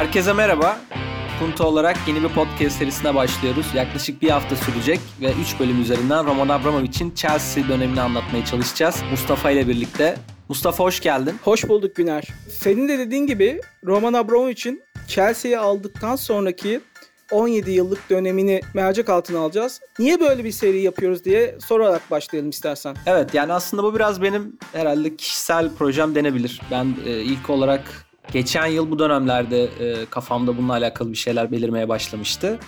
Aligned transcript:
Herkese 0.00 0.32
merhaba. 0.32 0.78
Punto 1.40 1.64
olarak 1.64 1.96
yeni 2.08 2.22
bir 2.22 2.28
podcast 2.28 2.78
serisine 2.78 3.14
başlıyoruz. 3.14 3.66
Yaklaşık 3.74 4.22
bir 4.22 4.30
hafta 4.30 4.56
sürecek 4.56 5.00
ve 5.20 5.32
3 5.42 5.60
bölüm 5.60 5.82
üzerinden 5.82 6.26
Roman 6.26 6.48
Abramovich'in 6.48 7.14
Chelsea 7.14 7.68
dönemini 7.68 8.00
anlatmaya 8.00 8.44
çalışacağız. 8.44 9.02
Mustafa 9.10 9.50
ile 9.50 9.68
birlikte. 9.68 10.16
Mustafa 10.48 10.84
hoş 10.84 11.00
geldin. 11.00 11.34
Hoş 11.44 11.68
bulduk 11.68 11.96
Güner. 11.96 12.28
Senin 12.48 12.88
de 12.88 12.98
dediğin 12.98 13.26
gibi 13.26 13.60
Roman 13.86 14.12
Abramovich'in 14.12 14.82
Chelsea'yi 15.08 15.58
aldıktan 15.58 16.16
sonraki 16.16 16.80
17 17.30 17.70
yıllık 17.70 18.10
dönemini 18.10 18.60
mercek 18.74 19.08
altına 19.08 19.38
alacağız. 19.38 19.80
Niye 19.98 20.20
böyle 20.20 20.44
bir 20.44 20.52
seri 20.52 20.80
yapıyoruz 20.80 21.24
diye 21.24 21.58
sorarak 21.66 22.10
başlayalım 22.10 22.50
istersen. 22.50 22.96
Evet 23.06 23.34
yani 23.34 23.52
aslında 23.52 23.82
bu 23.82 23.94
biraz 23.94 24.22
benim 24.22 24.58
herhalde 24.72 25.16
kişisel 25.16 25.70
projem 25.78 26.14
denebilir. 26.14 26.60
Ben 26.70 26.94
e, 27.06 27.20
ilk 27.20 27.50
olarak 27.50 28.09
geçen 28.32 28.66
yıl 28.66 28.90
bu 28.90 28.98
dönemlerde 28.98 29.64
e, 29.64 30.06
kafamda 30.10 30.56
bununla 30.58 30.72
alakalı 30.72 31.12
bir 31.12 31.16
şeyler 31.16 31.52
belirmeye 31.52 31.88
başlamıştı. 31.88 32.58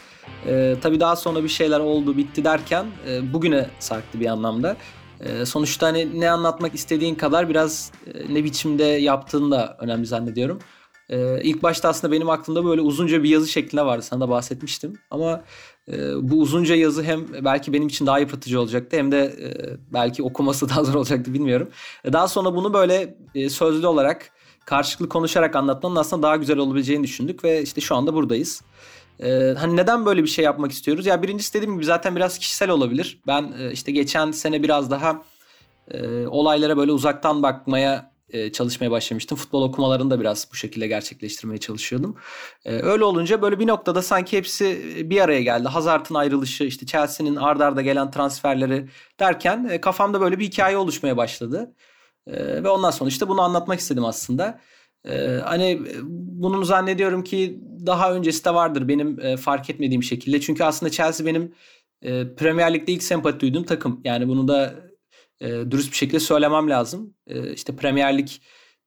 E, 0.47 0.75
tabii 0.83 1.01
daha 1.01 1.17
sonra 1.17 1.45
bir 1.45 1.49
şeyler 1.49 1.81
oldu 1.81 2.17
bitti 2.17 2.45
derken 2.45 2.87
e, 3.09 3.33
bugüne 3.33 3.67
sarktı 3.79 4.21
bir 4.21 4.27
anlamda. 4.27 4.77
E, 5.21 5.47
sonuçta 5.47 5.87
hani 5.87 6.21
ne 6.21 6.31
anlatmak 6.31 6.75
istediğin 6.75 7.15
kadar 7.15 7.49
biraz 7.49 7.93
e, 8.15 8.35
ne 8.35 8.45
biçimde 8.45 8.85
yaptığını 8.85 9.51
da 9.51 9.77
önemli 9.81 10.07
zannediyorum. 10.07 10.59
Ee, 11.13 11.43
ilk 11.43 11.63
başta 11.63 11.89
aslında 11.89 12.13
benim 12.13 12.31
aklımda 12.31 12.65
böyle 12.65 12.81
uzunca 12.81 13.23
bir 13.23 13.29
yazı 13.29 13.49
şeklinde 13.49 13.87
vardı. 13.87 14.03
Sana 14.03 14.21
da 14.21 14.29
bahsetmiştim. 14.29 14.93
Ama 15.11 15.45
e, 15.93 15.99
bu 16.31 16.41
uzunca 16.41 16.75
yazı 16.75 17.03
hem 17.03 17.45
belki 17.45 17.73
benim 17.73 17.89
için 17.89 18.07
daha 18.07 18.19
yıpratıcı 18.19 18.61
olacaktı 18.61 18.97
hem 18.97 19.13
de 19.13 19.19
e, 19.25 19.49
belki 19.93 20.23
okuması 20.23 20.69
daha 20.69 20.85
zor 20.85 20.95
olacaktı 20.95 21.35
bilmiyorum. 21.35 21.69
E, 22.05 22.13
daha 22.13 22.29
sonra 22.29 22.55
bunu 22.57 22.75
böyle 22.75 23.17
e, 23.35 23.51
sözlü 23.51 23.87
olarak 23.87 24.31
karşılıklı 24.65 25.09
konuşarak 25.09 25.57
anlatmanın 25.57 25.97
aslında 25.97 26.23
daha 26.23 26.37
güzel 26.37 26.59
olabileceğini 26.59 27.05
düşündük 27.05 27.45
ve 27.45 27.63
işte 27.63 27.81
şu 27.81 27.97
anda 27.97 28.15
buradayız. 28.15 28.63
Ee, 29.21 29.55
hani 29.59 29.77
neden 29.77 30.07
böyle 30.07 30.23
bir 30.23 30.29
şey 30.29 30.45
yapmak 30.45 30.73
istiyoruz? 30.73 31.07
Ya 31.07 31.23
birincisi 31.23 31.55
dediğim 31.55 31.75
gibi 31.75 31.85
zaten 31.85 32.17
biraz 32.17 32.39
kişisel 32.39 32.71
olabilir. 32.71 33.21
Ben 33.27 33.55
e, 33.59 33.73
işte 33.73 33.93
geçen 33.93 34.31
sene 34.31 34.63
biraz 34.63 34.91
daha 34.91 35.23
e, 35.91 36.27
olaylara 36.27 36.77
böyle 36.77 36.93
uzaktan 36.93 37.43
bakmaya 37.43 38.13
e, 38.33 38.53
çalışmaya 38.53 38.91
başlamıştım. 38.91 39.39
Futbol 39.39 39.63
okumalarını 39.63 40.11
da 40.11 40.21
biraz 40.21 40.49
bu 40.53 40.57
şekilde 40.57 40.87
gerçekleştirmeye 40.87 41.59
çalışıyordum. 41.59 42.17
E, 42.65 42.73
öyle 42.73 43.05
olunca 43.05 43.43
böyle 43.43 43.59
bir 43.59 43.67
noktada 43.67 44.03
sanki 44.03 44.37
hepsi 44.37 44.81
bir 45.11 45.21
araya 45.21 45.43
geldi. 45.43 45.69
Hazard'ın 45.69 46.15
ayrılışı, 46.15 46.65
işte 46.65 46.87
Chelsea'nin 46.87 47.37
ardarda 47.37 47.65
arda 47.65 47.83
gelen 47.83 48.11
transferleri 48.11 48.89
derken 49.21 49.69
e, 49.71 49.81
kafamda 49.81 50.21
böyle 50.21 50.39
bir 50.39 50.45
hikaye 50.45 50.77
oluşmaya 50.77 51.17
başladı. 51.17 51.75
Ve 52.29 52.69
ondan 52.69 52.91
sonra 52.91 53.09
işte 53.09 53.29
bunu 53.29 53.41
anlatmak 53.43 53.81
istedim 53.81 54.05
aslında. 54.05 54.61
hani 55.45 55.83
bunun 56.07 56.63
zannediyorum 56.63 57.25
ki 57.25 57.61
daha 57.87 58.15
öncesi 58.15 58.45
de 58.45 58.55
vardır 58.55 58.89
benim 58.89 59.37
fark 59.37 59.71
etmediğim 59.71 60.03
şekilde. 60.03 60.41
Çünkü 60.41 60.65
aslında 60.65 60.93
Chelsea 60.93 61.27
benim 61.27 61.55
Premier 62.37 62.75
Lig'de 62.75 62.93
ilk 62.93 63.03
sempati 63.03 63.41
duyduğum 63.41 63.65
takım. 63.65 64.01
Yani 64.05 64.29
bunu 64.29 64.49
da 64.49 64.75
e, 65.43 65.49
dürüst 65.71 65.93
bir 65.93 65.97
şekilde 65.97 66.21
söylemem 66.21 66.71
lazım. 66.71 67.15
E, 67.27 67.53
işte 67.53 67.77
Premier 67.77 68.19
Lig 68.19 68.29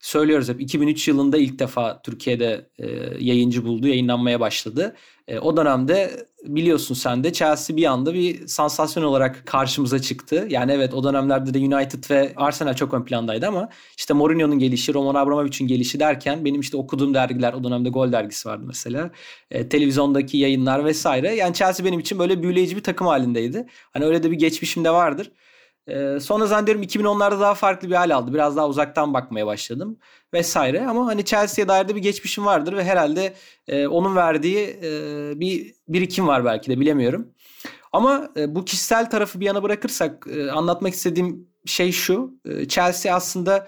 söylüyoruz 0.05 0.49
hep 0.49 0.61
2003 0.61 1.07
yılında 1.07 1.37
ilk 1.37 1.59
defa 1.59 2.01
Türkiye'de 2.01 2.65
e, 2.79 2.87
yayıncı 3.19 3.65
buldu, 3.65 3.87
yayınlanmaya 3.87 4.39
başladı. 4.39 4.95
E, 5.27 5.39
o 5.39 5.57
dönemde 5.57 6.25
biliyorsun 6.43 6.95
sen 6.95 7.23
de 7.23 7.33
Chelsea 7.33 7.77
bir 7.77 7.85
anda 7.85 8.13
bir 8.13 8.47
sansasyon 8.47 9.03
olarak 9.03 9.45
karşımıza 9.45 9.99
çıktı. 10.01 10.47
Yani 10.49 10.71
evet 10.71 10.93
o 10.93 11.03
dönemlerde 11.03 11.53
de 11.53 11.75
United 11.75 12.03
ve 12.09 12.33
Arsenal 12.35 12.73
çok 12.73 12.93
ön 12.93 13.03
plandaydı 13.03 13.47
ama 13.47 13.69
işte 13.97 14.13
Mourinho'nun 14.13 14.59
gelişi, 14.59 14.93
Roman 14.93 15.15
Abramovich'in 15.15 15.67
gelişi 15.67 15.99
derken 15.99 16.45
benim 16.45 16.61
işte 16.61 16.77
okuduğum 16.77 17.13
dergiler 17.13 17.53
o 17.53 17.63
dönemde 17.63 17.89
Gol 17.89 18.11
dergisi 18.11 18.49
vardı 18.49 18.63
mesela. 18.67 19.09
E, 19.51 19.69
televizyondaki 19.69 20.37
yayınlar 20.37 20.85
vesaire. 20.85 21.35
Yani 21.35 21.53
Chelsea 21.53 21.85
benim 21.85 21.99
için 21.99 22.19
böyle 22.19 22.43
büyüleyici 22.43 22.75
bir 22.75 22.83
takım 22.83 23.07
halindeydi. 23.07 23.67
Hani 23.93 24.05
öyle 24.05 24.23
de 24.23 24.31
bir 24.31 24.37
geçmişim 24.37 24.83
de 24.83 24.89
vardır. 24.89 25.31
Ee, 25.87 26.19
sonra 26.19 26.45
zannediyorum 26.45 26.83
2010'larda 26.83 27.39
daha 27.39 27.53
farklı 27.53 27.89
bir 27.89 27.95
hal 27.95 28.15
aldı. 28.15 28.33
Biraz 28.33 28.55
daha 28.57 28.67
uzaktan 28.69 29.13
bakmaya 29.13 29.47
başladım 29.47 29.97
vesaire. 30.33 30.85
Ama 30.85 31.05
hani 31.05 31.25
Chelsea'ye 31.25 31.67
dair 31.67 31.87
de 31.87 31.95
bir 31.95 32.01
geçmişim 32.01 32.45
vardır 32.45 32.73
ve 32.77 32.83
herhalde 32.83 33.33
e, 33.67 33.87
onun 33.87 34.15
verdiği 34.15 34.79
e, 34.83 34.89
bir 35.39 35.73
birikim 35.87 36.27
var 36.27 36.45
belki 36.45 36.71
de 36.71 36.79
bilemiyorum. 36.79 37.27
Ama 37.91 38.29
e, 38.37 38.55
bu 38.55 38.65
kişisel 38.65 39.09
tarafı 39.09 39.39
bir 39.39 39.45
yana 39.45 39.63
bırakırsak 39.63 40.27
e, 40.27 40.51
anlatmak 40.51 40.93
istediğim 40.93 41.47
şey 41.65 41.91
şu. 41.91 42.39
E, 42.45 42.67
Chelsea 42.67 43.15
aslında 43.15 43.67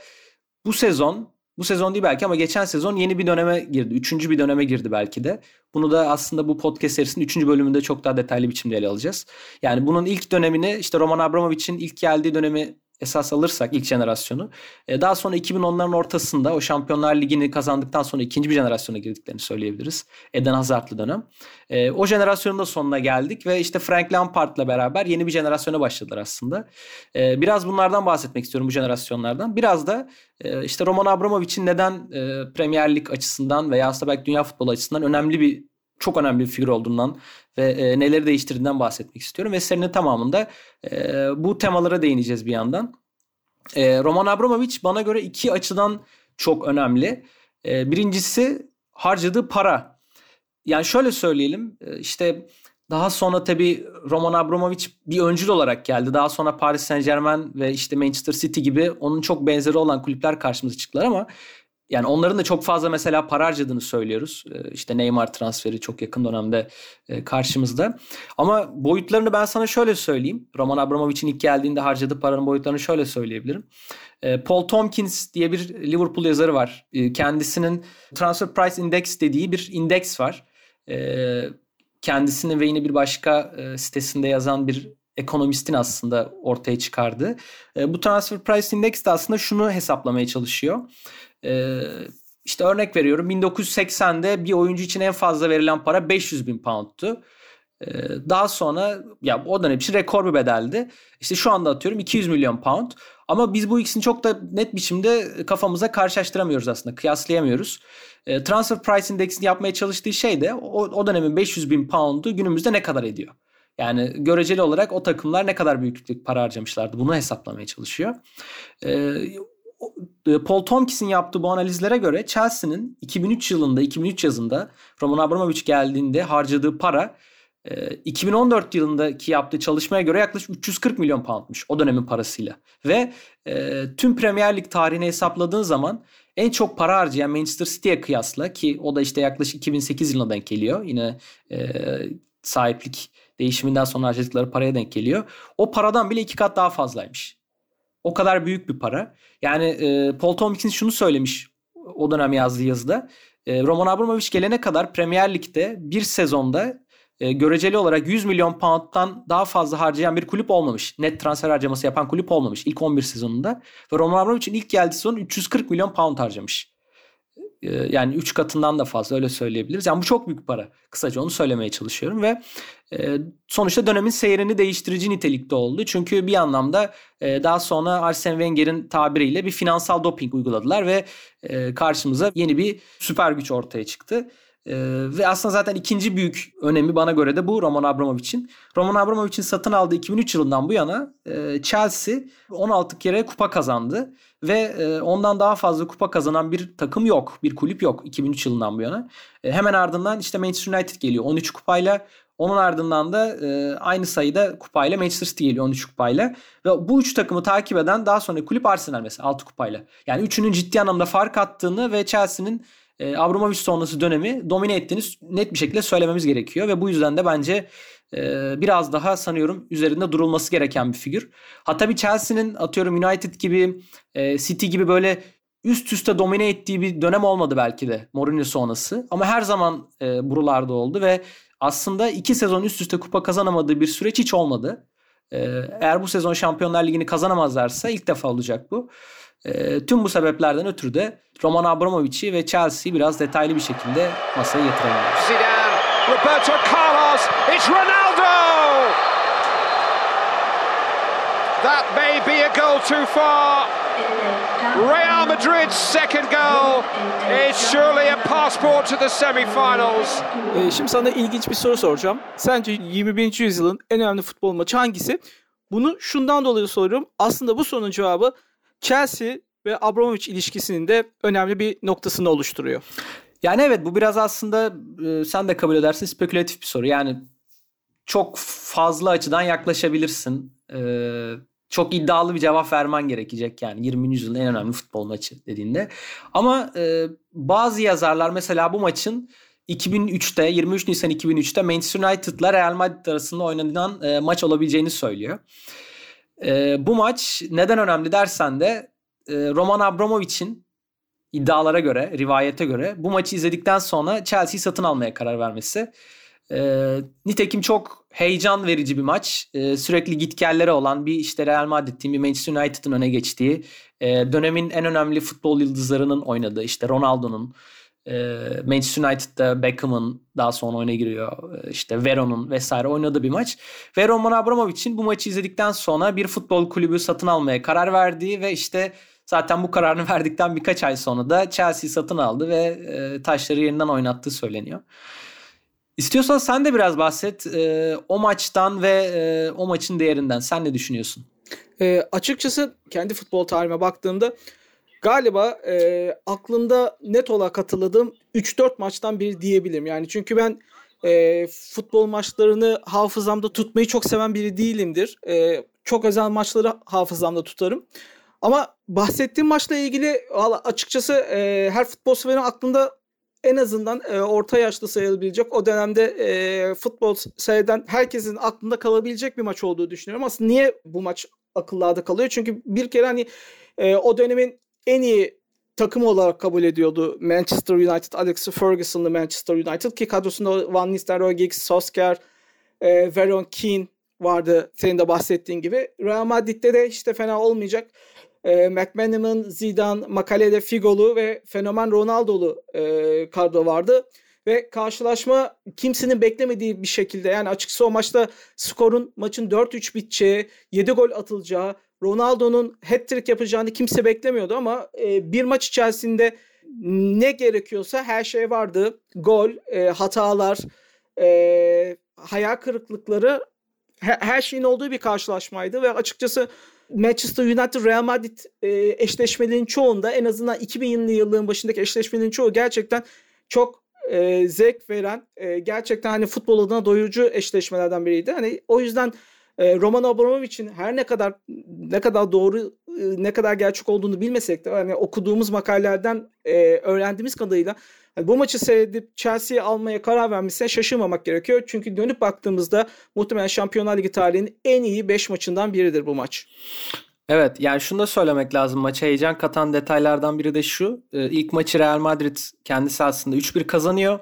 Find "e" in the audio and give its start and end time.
14.87-15.01, 21.69-21.91, 27.15-27.41, 37.71-37.99, 40.91-41.27, 43.75-44.03, 47.65-47.91, 51.81-51.99, 67.09-67.23, 83.57-83.77, 108.25-108.43, 118.81-118.91, 118.91-119.37, 128.75-128.77, 133.47-133.83, 141.51-141.57, 149.65-150.17, 153.45-153.63, 157.19-157.31, 167.61-167.73, 172.93-173.17, 177.21-177.43, 181.43-181.73, 191.25-191.61, 194.59-195.01, 199.43-199.51, 203.35-203.75, 224.15-224.37, 230.01-230.29, 235.31-235.37, 275.07-275.25, 286.75-287.07, 294.01-294.19, 296.45-296.77, 299.27-299.33, 306.51-306.99, 309.53-309.77, 314.01-314.07, 318.07-318.37, 321.63-321.71, 332.63-333.21, 337.47-337.97, 339.13-339.51, 341.81-342.07, 345.67-346.15, 351.03-351.47, 355.27-355.65, 361.13-361.69, 364.09-364.21, 366.03-366.75, 373.77-373.95, 382.81-383.15, 388.47-388.69, 392.73-393.29, 404.99-405.31, 409.67-409.89, 411.19-411.97, 418.61-418.95, 424.09-424.47, 425.37-425.59, 429.57-429.75, 432.87-433.23, 436.45-436.77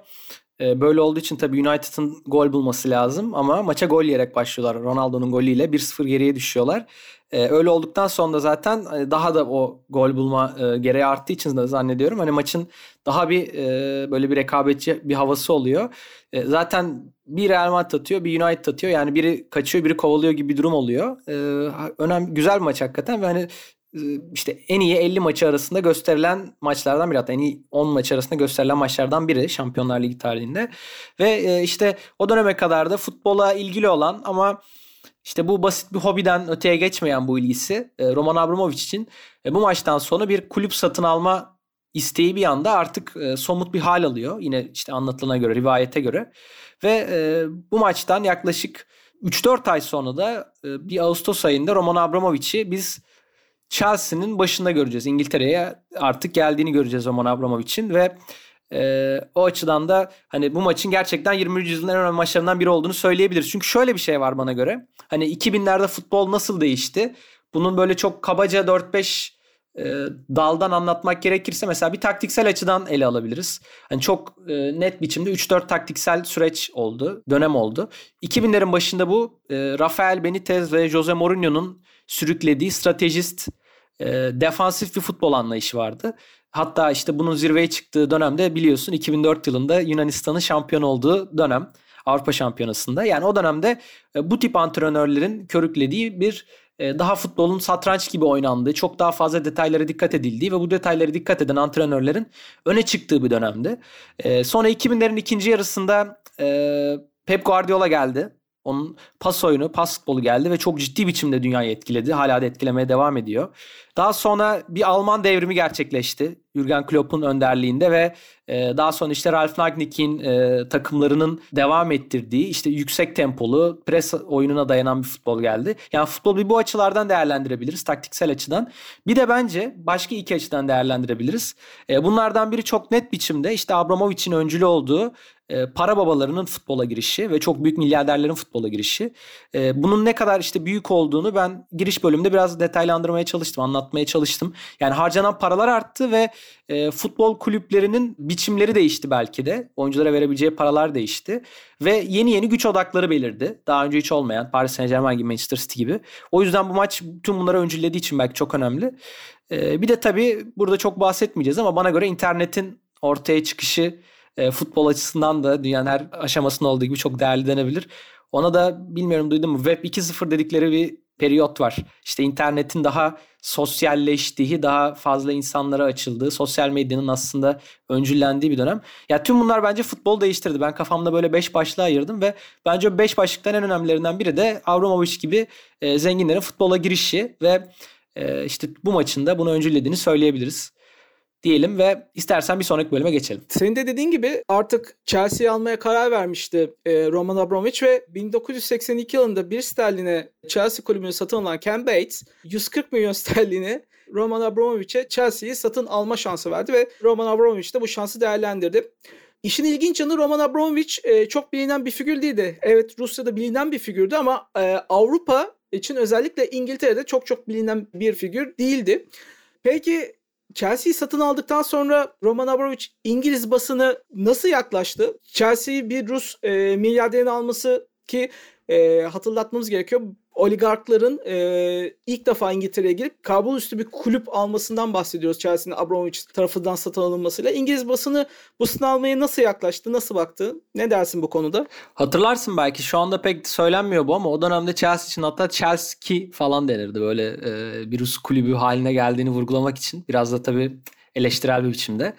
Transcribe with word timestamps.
Ee, 0.62 0.82
böyle 0.82 1.02
olduğu 1.02 1.20
için 1.20 1.36
tabii 1.36 1.70
United'ın 1.70 2.24
gol 2.26 2.54
bulması 2.54 2.90
lazım 2.90 3.36
ama 3.36 3.64
maça 3.64 3.86
gol 3.86 4.04
yiyerek 4.04 4.36
başlıyorlar. 4.36 4.84
Ronaldo'nun 4.84 5.32
golüyle 5.32 5.66
1-0 5.66 6.08
geriye 6.08 6.36
düşüyorlar. 6.36 6.86
Ee, 7.32 7.48
öyle 7.50 7.70
olduktan 7.70 8.08
sonra 8.08 8.34
da 8.34 8.40
zaten 8.40 8.86
hani 8.86 9.12
daha 9.12 9.36
da 9.36 9.46
o 9.46 9.80
gol 9.90 10.16
bulma 10.16 10.56
e, 10.60 10.78
gereği 10.78 11.06
arttığı 11.06 11.34
için 11.34 11.58
de 11.58 11.68
zannediyorum. 11.68 12.20
Hani 12.20 12.32
maçın 12.32 12.68
daha 13.06 13.30
bir 13.30 13.54
e, 13.54 14.12
böyle 14.12 14.30
bir 14.32 14.36
rekabetçi 14.36 15.02
bir 15.04 15.16
havası 15.16 15.54
oluyor. 15.54 15.94
E, 16.34 16.44
zaten 16.46 17.14
bir 17.28 17.50
Real 17.50 17.72
Madrid 17.72 18.00
atıyor, 18.00 18.24
bir 18.24 18.42
United 18.42 18.66
atıyor. 18.66 18.94
Yani 18.94 19.16
biri 19.16 19.50
kaçıyor, 19.50 19.86
biri 19.86 19.98
kovalıyor 19.98 20.34
gibi 20.34 20.50
bir 20.50 20.58
durum 20.58 20.74
oluyor. 20.74 21.18
E, 21.28 21.34
önemli 21.98 22.34
güzel 22.34 22.56
bir 22.56 22.62
maç 22.62 22.82
hakikaten 22.82 23.22
ve 23.22 23.26
hani 23.26 23.48
işte 24.34 24.60
en 24.68 24.80
iyi 24.80 24.96
50 24.96 25.20
maçı 25.20 25.48
arasında 25.48 25.80
gösterilen 25.80 26.56
maçlardan 26.62 27.12
biri 27.12 27.18
hatta 27.18 27.34
en 27.34 27.40
iyi 27.40 27.64
10 27.72 27.88
maç 27.88 28.12
arasında 28.12 28.36
gösterilen 28.36 28.78
maçlardan 28.78 29.28
biri 29.28 29.50
Şampiyonlar 29.50 30.00
Ligi 30.00 30.18
tarihinde. 30.18 30.72
Ve 31.20 31.64
işte 31.64 31.98
o 32.20 32.30
döneme 32.30 32.56
kadar 32.56 32.90
da 32.90 32.98
futbola 32.98 33.54
ilgili 33.54 33.90
olan 33.90 34.22
ama 34.26 34.62
işte 35.26 35.48
bu 35.48 35.64
basit 35.64 35.94
bir 35.94 36.00
hobiden 36.00 36.50
öteye 36.50 36.76
geçmeyen 36.76 37.28
bu 37.28 37.40
ilgisi 37.40 37.92
e, 38.00 38.16
Roman 38.16 38.36
Abramovich 38.36 38.84
için 38.84 39.08
e, 39.46 39.54
bu 39.54 39.60
maçtan 39.60 39.98
sonra 39.98 40.30
bir 40.30 40.50
kulüp 40.50 40.74
satın 40.74 41.04
alma 41.04 41.60
isteği 41.94 42.36
bir 42.36 42.44
anda 42.44 42.72
artık 42.72 43.14
e, 43.18 43.38
somut 43.38 43.74
bir 43.74 43.80
hal 43.80 44.04
alıyor. 44.04 44.40
Yine 44.40 44.70
işte 44.74 44.94
anlatılana 44.94 45.38
göre, 45.38 45.56
rivayete 45.56 46.00
göre. 46.00 46.32
Ve 46.84 47.08
bu 47.72 47.80
maçtan 47.80 48.24
yaklaşık 48.24 48.88
3-4 49.24 49.72
ay 49.72 49.82
sonra 49.82 50.18
da 50.18 50.54
bir 50.64 51.00
Ağustos 51.00 51.46
ayında 51.46 51.76
Roman 51.76 51.96
Abramovich'i 51.96 52.72
biz 52.72 53.00
Chelsea'nin 53.70 54.40
başında 54.40 54.72
göreceğiz. 54.72 55.06
İngiltere'ye 55.06 55.76
artık 55.96 56.34
geldiğini 56.34 56.72
göreceğiz 56.72 57.06
Roman 57.06 57.26
Abramovich'in 57.26 57.90
ve 57.90 58.18
e, 58.74 59.20
o 59.36 59.44
açıdan 59.44 59.90
da 59.90 60.12
hani 60.28 60.56
bu 60.56 60.62
maçın 60.62 60.92
gerçekten 60.92 61.34
20. 61.34 61.70
yüzyılın 61.70 61.88
en 61.92 61.98
önemli 61.98 62.16
maçlarından 62.16 62.60
biri 62.60 62.70
olduğunu 62.70 62.94
söyleyebiliriz. 62.94 63.50
Çünkü 63.50 63.68
şöyle 63.68 63.94
bir 63.94 64.00
şey 64.00 64.20
var 64.20 64.38
bana 64.38 64.54
göre. 64.54 64.88
Hani 65.08 65.26
2000'lerde 65.26 65.88
futbol 65.88 66.32
nasıl 66.32 66.62
değişti? 66.62 67.16
Bunun 67.54 67.78
böyle 67.78 67.98
çok 67.98 68.22
kabaca 68.22 68.62
4-5 68.62 69.36
e, 69.78 69.84
daldan 70.36 70.72
anlatmak 70.72 71.22
gerekirse 71.22 71.66
mesela 71.66 71.94
bir 71.94 72.02
taktiksel 72.02 72.48
açıdan 72.48 72.86
ele 72.90 73.06
alabiliriz. 73.06 73.62
Hani 73.90 74.02
çok 74.02 74.36
e, 74.48 74.80
net 74.80 75.02
biçimde 75.02 75.32
3-4 75.32 75.68
taktiksel 75.68 76.24
süreç 76.24 76.72
oldu, 76.74 77.24
dönem 77.30 77.56
oldu. 77.56 77.90
2000'lerin 78.24 78.72
başında 78.72 79.10
bu 79.10 79.40
e, 79.50 79.56
Rafael 79.80 80.24
Benitez 80.24 80.74
ve 80.74 80.90
Jose 80.90 81.14
Mourinho'nun 81.14 81.84
sürüklediği 82.08 82.72
stratejist, 82.72 83.48
e, 84.00 84.06
defansif 84.34 84.96
bir 84.96 85.02
futbol 85.02 85.34
anlayışı 85.34 85.78
vardı. 85.78 86.16
Hatta 86.52 86.92
işte 86.92 87.20
bunun 87.20 87.36
zirveye 87.36 87.70
çıktığı 87.70 88.12
dönemde 88.12 88.56
biliyorsun 88.56 88.94
2004 88.94 89.48
yılında 89.48 89.80
Yunanistan'ın 89.80 90.40
şampiyon 90.40 90.82
olduğu 90.82 91.38
dönem. 91.38 91.72
Avrupa 92.06 92.32
Şampiyonası'nda. 92.32 93.06
Yani 93.06 93.26
o 93.26 93.36
dönemde 93.36 93.82
e, 94.16 94.32
bu 94.32 94.40
tip 94.40 94.56
antrenörlerin 94.56 95.48
körüklediği 95.48 96.20
bir 96.20 96.46
e, 96.80 97.00
daha 97.00 97.16
futbolun 97.16 97.60
satranç 97.60 98.12
gibi 98.12 98.26
oynandığı, 98.26 98.74
çok 98.74 99.00
daha 99.00 99.12
fazla 99.12 99.46
detaylara 99.46 99.88
dikkat 99.88 100.14
edildiği 100.14 100.52
ve 100.52 100.60
bu 100.60 100.72
detaylara 100.72 101.14
dikkat 101.14 101.42
eden 101.42 101.56
antrenörlerin 101.56 102.28
öne 102.66 102.82
çıktığı 102.82 103.24
bir 103.24 103.30
dönemdi. 103.30 103.80
E, 104.20 104.44
sonra 104.44 104.70
2000'lerin 104.70 105.18
ikinci 105.18 105.50
yarısında 105.50 106.22
Pep 107.26 107.46
Guardiola 107.46 107.88
geldi. 107.88 108.36
Onun 108.66 108.98
pas 109.20 109.44
oyunu, 109.44 109.72
pas 109.72 109.98
futbolu 109.98 110.22
geldi 110.22 110.52
ve 110.52 110.58
çok 110.58 110.80
ciddi 110.80 111.08
biçimde 111.08 111.44
dünyayı 111.44 111.72
etkiledi. 111.72 112.14
Hala 112.14 112.42
da 112.42 112.46
etkilemeye 112.46 112.90
devam 112.90 113.18
ediyor. 113.18 113.56
Daha 113.98 114.14
sonra 114.14 114.64
bir 114.70 114.90
Alman 114.90 115.24
devrimi 115.24 115.54
gerçekleşti. 115.54 116.40
Jürgen 116.56 116.86
Klopp'un 116.86 117.22
önderliğinde 117.22 117.92
ve 117.92 118.16
e, 118.48 118.78
daha 118.78 118.92
sonra 118.92 119.12
işte 119.12 119.32
Ralf 119.32 119.60
Rangnick'in 119.60 120.20
e, 120.20 120.70
takımlarının 120.70 121.42
devam 121.56 121.92
ettirdiği 121.92 122.48
işte 122.48 122.70
yüksek 122.70 123.16
tempolu 123.16 123.84
pres 123.86 124.14
oyununa 124.14 124.70
dayanan 124.70 125.04
bir 125.04 125.08
futbol 125.08 125.42
geldi. 125.42 125.76
Yani 125.94 126.06
futbol 126.06 126.38
bir 126.38 126.50
bu 126.50 126.58
açılardan 126.58 127.10
değerlendirebiliriz 127.10 127.84
taktiksel 127.84 128.32
açıdan. 128.32 128.72
Bir 129.08 129.16
de 129.16 129.30
bence 129.30 129.76
başka 129.78 130.16
iki 130.16 130.36
açıdan 130.36 130.68
değerlendirebiliriz. 130.68 131.56
E, 131.90 132.04
bunlardan 132.04 132.52
biri 132.52 132.64
çok 132.64 132.92
net 132.92 133.14
biçimde 133.14 133.54
işte 133.54 133.76
Abramovich'in 133.76 134.32
öncülü 134.32 134.66
olduğu 134.66 135.14
e, 135.50 135.66
para 135.66 135.98
babalarının 135.98 136.46
futbola 136.46 136.86
girişi 136.86 137.32
ve 137.32 137.40
çok 137.40 137.64
büyük 137.64 137.78
milyarderlerin 137.78 138.34
futbola 138.34 138.68
girişi. 138.68 139.14
E, 139.56 139.84
bunun 139.84 140.06
ne 140.06 140.16
kadar 140.16 140.40
işte 140.40 140.66
büyük 140.66 140.92
olduğunu 140.92 141.36
ben 141.36 141.68
giriş 141.72 142.04
bölümünde 142.04 142.34
biraz 142.34 142.60
detaylandırmaya 142.60 143.26
çalıştım, 143.26 143.64
anlatmaya 143.64 144.06
çalıştım. 144.06 144.54
Yani 144.80 144.94
harcanan 144.94 145.40
paralar 145.40 145.68
arttı 145.68 146.12
ve 146.12 146.30
e, 146.70 146.92
futbol 146.92 147.40
kulüplerinin 147.40 148.16
biçimleri 148.20 148.76
değişti 148.76 149.10
belki 149.10 149.46
de. 149.46 149.70
Oyunculara 149.76 150.14
verebileceği 150.14 150.52
paralar 150.52 150.96
değişti. 150.96 151.42
Ve 151.82 152.06
yeni 152.08 152.32
yeni 152.32 152.50
güç 152.50 152.66
odakları 152.66 153.10
belirdi. 153.10 153.62
Daha 153.68 153.86
önce 153.86 153.98
hiç 153.98 154.12
olmayan 154.12 154.52
Paris 154.52 154.72
Saint 154.72 154.90
Germain 154.90 155.18
gibi 155.18 155.28
Manchester 155.28 155.58
City 155.58 155.80
gibi. 155.80 156.00
O 156.32 156.42
yüzden 156.42 156.70
bu 156.70 156.74
maç 156.74 157.02
tüm 157.24 157.40
bunları 157.40 157.60
öncülediği 157.60 158.00
için 158.00 158.20
belki 158.20 158.34
çok 158.34 158.56
önemli. 158.56 158.96
E, 159.52 159.82
bir 159.82 159.88
de 159.88 160.00
tabii 160.00 160.46
burada 160.58 160.78
çok 160.78 161.00
bahsetmeyeceğiz 161.00 161.58
ama 161.58 161.76
bana 161.76 161.90
göre 161.90 162.08
internetin 162.08 162.80
ortaya 163.02 163.44
çıkışı 163.44 164.00
e, 164.38 164.52
futbol 164.52 164.88
açısından 164.88 165.44
da 165.44 165.64
dünyanın 165.64 165.90
her 165.90 166.08
aşamasında 166.12 166.70
olduğu 166.70 166.86
gibi 166.86 166.96
çok 166.96 167.20
değerli 167.20 167.48
denebilir. 167.48 167.88
Ona 168.32 168.54
da 168.54 168.78
bilmiyorum 168.96 169.32
duydun 169.32 169.50
mu 169.50 169.58
Web 169.58 169.84
2.0 169.84 170.32
dedikleri 170.32 170.72
bir 170.72 170.96
periyot 171.18 171.62
var. 171.62 171.76
İşte 172.04 172.24
internetin 172.24 172.84
daha 172.84 173.18
sosyalleştiği, 173.42 174.64
daha 174.64 174.94
fazla 174.94 175.32
insanlara 175.32 175.84
açıldığı, 175.84 176.32
sosyal 176.32 176.70
medyanın 176.70 177.08
aslında 177.08 177.60
öncüllendiği 177.90 178.52
bir 178.52 178.58
dönem. 178.58 178.82
Ya 179.10 179.24
tüm 179.24 179.40
bunlar 179.40 179.64
bence 179.64 179.84
futbol 179.84 180.22
değiştirdi. 180.22 180.62
Ben 180.62 180.76
kafamda 180.76 181.14
böyle 181.14 181.34
5 181.34 181.54
başlığa 181.54 181.86
ayırdım 181.86 182.22
ve 182.22 182.36
bence 182.66 182.98
5 182.98 183.18
başlıktan 183.18 183.54
en 183.54 183.64
önemlilerinden 183.64 184.20
biri 184.20 184.38
de 184.38 184.62
Avramovic 184.66 185.18
gibi 185.22 185.48
e, 185.82 186.00
zenginlerin 186.00 186.40
futbola 186.40 186.78
girişi 186.78 187.38
ve 187.42 187.68
e, 188.16 188.46
işte 188.46 188.68
bu 188.84 188.92
maçında 188.92 189.40
bunu 189.40 189.52
öncüllediğini 189.52 189.98
söyleyebiliriz 189.98 190.75
diyelim 191.46 191.78
ve 191.78 192.08
istersen 192.16 192.60
bir 192.60 192.64
sonraki 192.64 192.92
bölüme 192.92 193.12
geçelim. 193.12 193.42
Senin 193.50 193.76
de 193.76 193.88
dediğin 193.88 194.12
gibi 194.12 194.44
artık 194.48 194.98
Chelsea'yi 195.06 195.52
almaya 195.52 195.80
karar 195.80 196.12
vermişti 196.12 196.74
e, 196.86 197.12
Roman 197.12 197.36
Abramovich 197.36 197.84
ve 197.84 198.06
1982 198.10 199.18
yılında 199.18 199.50
bir 199.50 199.62
sterline 199.62 200.30
Chelsea 200.48 200.84
kulübünü 200.84 201.14
satın 201.14 201.38
alan 201.38 201.60
Ken 201.60 201.86
Bates 201.86 202.24
140 202.44 202.92
milyon 202.92 203.12
sterlini 203.12 203.82
Roman 204.14 204.42
Abramovich'e 204.42 205.08
Chelsea'yi 205.10 205.56
satın 205.56 205.86
alma 205.86 206.18
şansı 206.18 206.52
verdi 206.52 206.74
ve 206.74 206.90
Roman 207.04 207.28
Abramovich 207.28 207.76
de 207.76 207.82
bu 207.82 207.88
şansı 207.88 208.22
değerlendirdi. 208.22 208.92
İşin 209.44 209.66
ilginç 209.66 210.00
yanı 210.00 210.18
Roman 210.18 210.40
Abramovich 210.40 211.00
e, 211.04 211.30
çok 211.30 211.54
bilinen 211.54 211.86
bir 211.86 211.92
figür 211.92 212.22
değildi. 212.22 212.60
Evet 212.62 213.00
Rusya'da 213.00 213.36
bilinen 213.36 213.72
bir 213.72 213.80
figürdü 213.80 214.16
ama 214.16 214.50
e, 214.58 214.62
Avrupa 214.90 215.56
için 215.72 215.96
özellikle 215.96 216.50
İngiltere'de 216.50 217.04
çok 217.04 217.26
çok 217.26 217.48
bilinen 217.48 217.88
bir 217.94 218.14
figür 218.14 218.58
değildi. 218.58 219.06
Peki 219.64 220.16
Chelsea'yi 220.56 220.94
satın 220.94 221.20
aldıktan 221.20 221.62
sonra 221.62 222.16
Roman 222.24 222.48
Abramovich 222.48 222.86
İngiliz 223.04 223.52
basını 223.52 224.04
nasıl 224.14 224.50
yaklaştı? 224.50 225.20
Chelsea'yi 225.24 225.90
bir 225.90 226.08
Rus 226.08 226.36
e, 226.44 226.76
milyarderin 226.76 227.26
alması 227.26 227.88
ki 228.08 228.32
e, 228.70 229.02
hatırlatmamız 229.02 229.70
gerekiyor. 229.70 230.02
Oligarkların 230.36 231.20
e, 231.26 231.94
ilk 232.08 232.26
defa 232.26 232.52
İngiltere'ye 232.52 232.94
girip 232.94 233.24
kabul 233.24 233.58
üstü 233.58 233.78
bir 233.78 233.86
kulüp 233.86 234.36
almasından 234.36 234.94
bahsediyoruz 234.94 235.40
Chelsea'nin 235.40 235.78
Abramovich 235.80 236.20
tarafından 236.34 236.76
satın 236.76 237.02
alınmasıyla. 237.02 237.52
İngiliz 237.52 237.88
basını 237.88 238.28
bu 238.60 238.66
satın 238.66 238.86
almaya 238.86 239.20
nasıl 239.20 239.42
yaklaştı, 239.42 239.94
nasıl 239.94 240.16
baktı? 240.16 240.56
Ne 240.76 240.92
dersin 240.92 241.22
bu 241.22 241.30
konuda? 241.30 241.68
Hatırlarsın 241.94 242.58
belki 242.58 242.84
şu 242.84 242.98
anda 242.98 243.22
pek 243.22 243.48
söylenmiyor 243.48 244.08
bu 244.08 244.16
ama 244.16 244.30
o 244.30 244.42
dönemde 244.42 244.76
Chelsea 244.76 245.08
için 245.08 245.22
hatta 245.22 245.50
Chelsea 245.50 246.18
falan 246.32 246.68
denirdi. 246.68 247.02
Böyle 247.02 247.28
e, 247.28 247.92
bir 247.92 248.00
Rus 248.00 248.18
kulübü 248.18 248.54
haline 248.54 248.94
geldiğini 248.94 249.30
vurgulamak 249.30 249.78
için. 249.78 250.06
Biraz 250.10 250.32
da 250.32 250.42
tabii 250.42 250.78
eleştirel 251.16 251.64
bir 251.64 251.70
biçimde. 251.70 252.14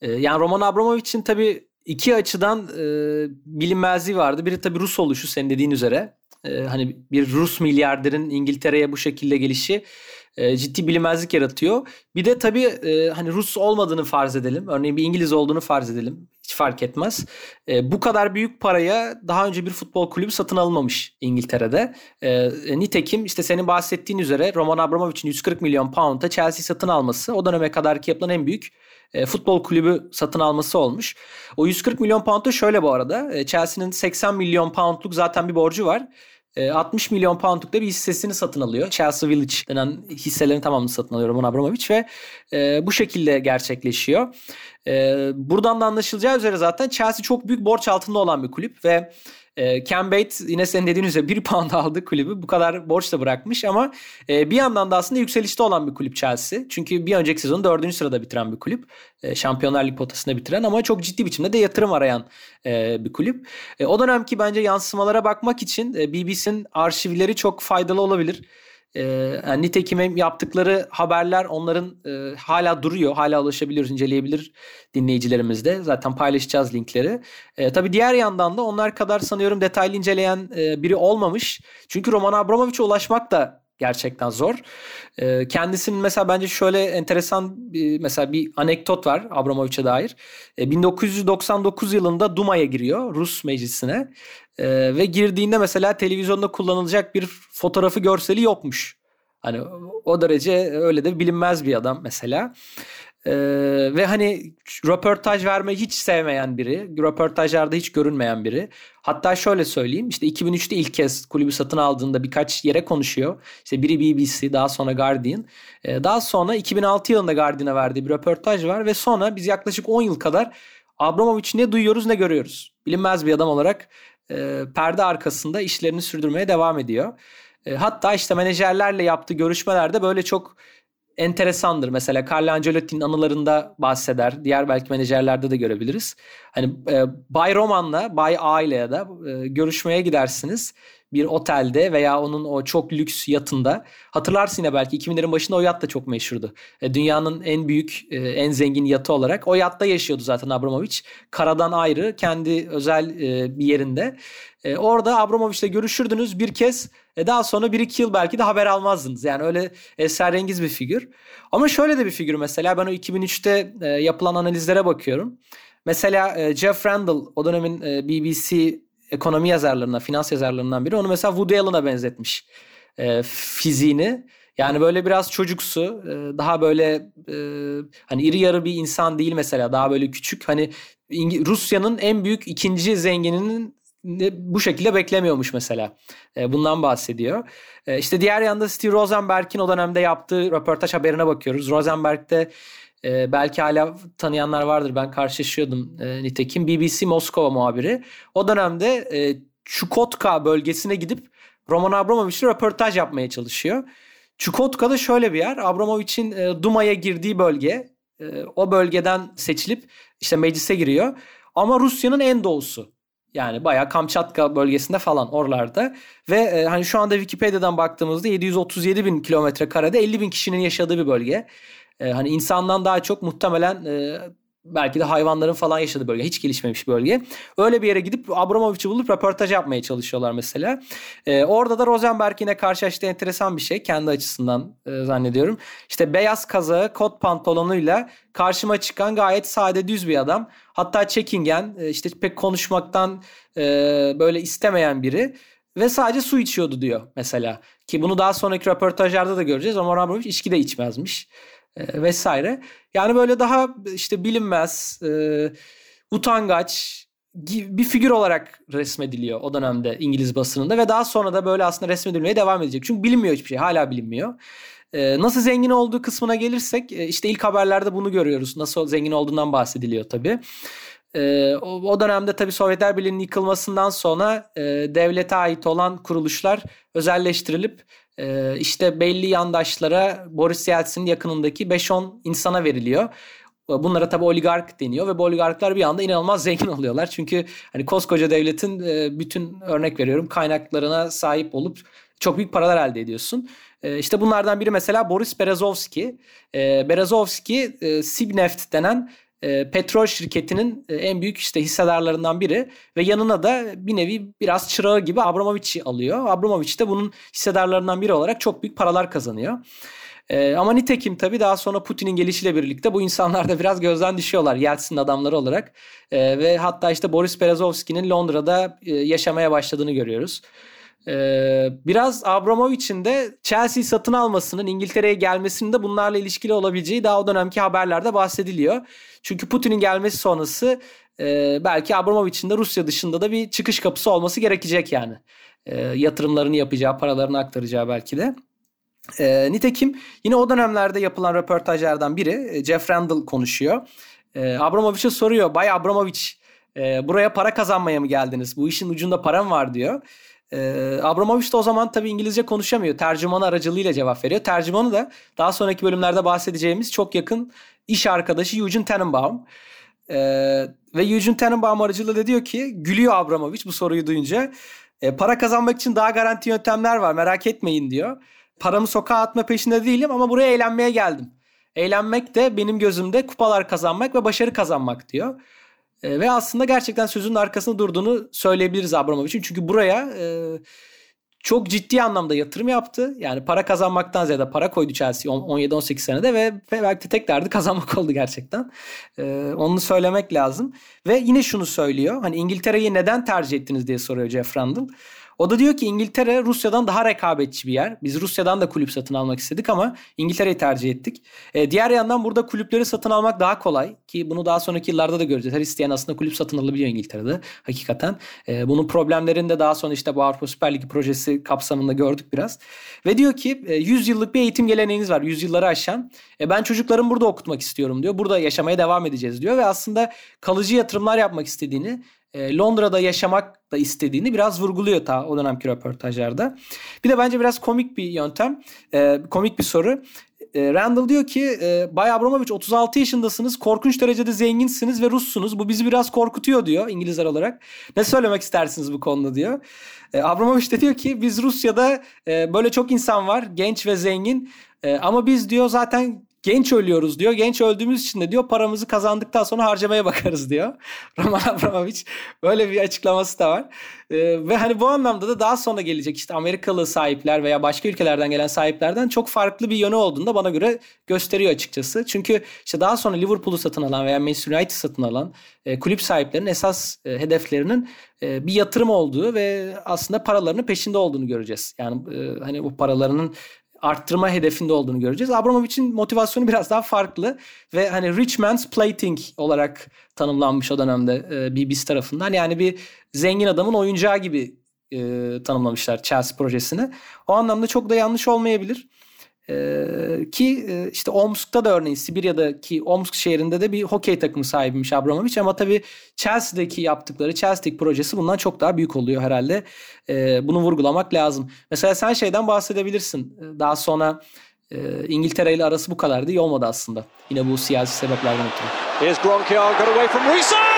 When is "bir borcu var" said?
35.48-36.08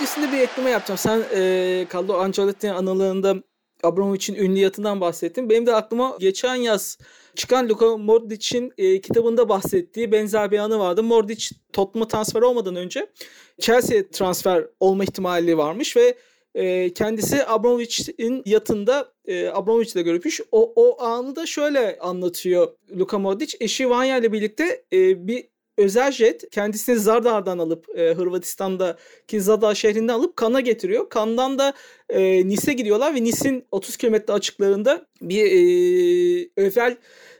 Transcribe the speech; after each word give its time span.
Öncesinde 0.00 0.32
bir 0.32 0.38
ekleme 0.38 0.70
yapacağım. 0.70 0.98
Sen 0.98 1.22
e, 1.34 1.86
Carlo 1.94 2.14
Ancelotti'nin 2.14 2.72
analığında 2.72 3.34
Abramovich'in 3.82 4.34
ünlüyatından 4.34 5.00
bahsettin. 5.00 5.50
Benim 5.50 5.66
de 5.66 5.74
aklıma 5.74 6.16
geçen 6.20 6.54
yaz 6.54 6.98
çıkan 7.34 7.68
Luka 7.68 7.96
Modric'in 7.96 8.72
e, 8.78 9.00
kitabında 9.00 9.48
bahsettiği 9.48 10.12
benzer 10.12 10.50
bir 10.50 10.58
anı 10.58 10.78
vardı. 10.78 11.02
Modric 11.02 11.46
Tottenham'a 11.72 12.08
transfer 12.08 12.42
olmadan 12.42 12.76
önce 12.76 13.10
Chelsea 13.60 14.02
transfer 14.12 14.66
olma 14.80 15.04
ihtimali 15.04 15.58
varmış 15.58 15.96
ve 15.96 16.14
e, 16.54 16.92
kendisi 16.94 17.46
Abramovich'in 17.46 18.42
yatında 18.46 19.12
e, 19.24 19.48
Abramovich'le 19.48 20.04
görüşmüş. 20.04 20.40
O, 20.52 20.72
o 20.76 21.02
anı 21.02 21.36
da 21.36 21.46
şöyle 21.46 21.98
anlatıyor 21.98 22.68
Luka 22.98 23.18
Modric. 23.18 23.56
Eşi 23.60 23.90
Vanya 23.90 24.18
ile 24.18 24.32
birlikte 24.32 24.84
e, 24.92 25.26
bir 25.26 25.48
özel 25.78 26.12
jet 26.12 26.50
kendisini 26.50 26.96
Zardar'dan 26.96 27.58
alıp 27.58 27.98
e, 27.98 28.14
Hırvatistan'daki 28.14 29.40
Zadar 29.40 29.74
şehrinde 29.74 30.12
alıp 30.12 30.36
Kan'a 30.36 30.60
getiriyor. 30.60 31.08
Kan'dan 31.08 31.58
da 31.58 31.72
e, 32.08 32.48
Nis'e 32.48 32.72
gidiyorlar 32.72 33.14
ve 33.14 33.24
Nis'in 33.24 33.64
30 33.70 33.96
kilometre 33.96 34.32
açıklarında 34.32 35.06
bir 35.22 35.44
e, 35.44 36.50
özel 36.56 36.96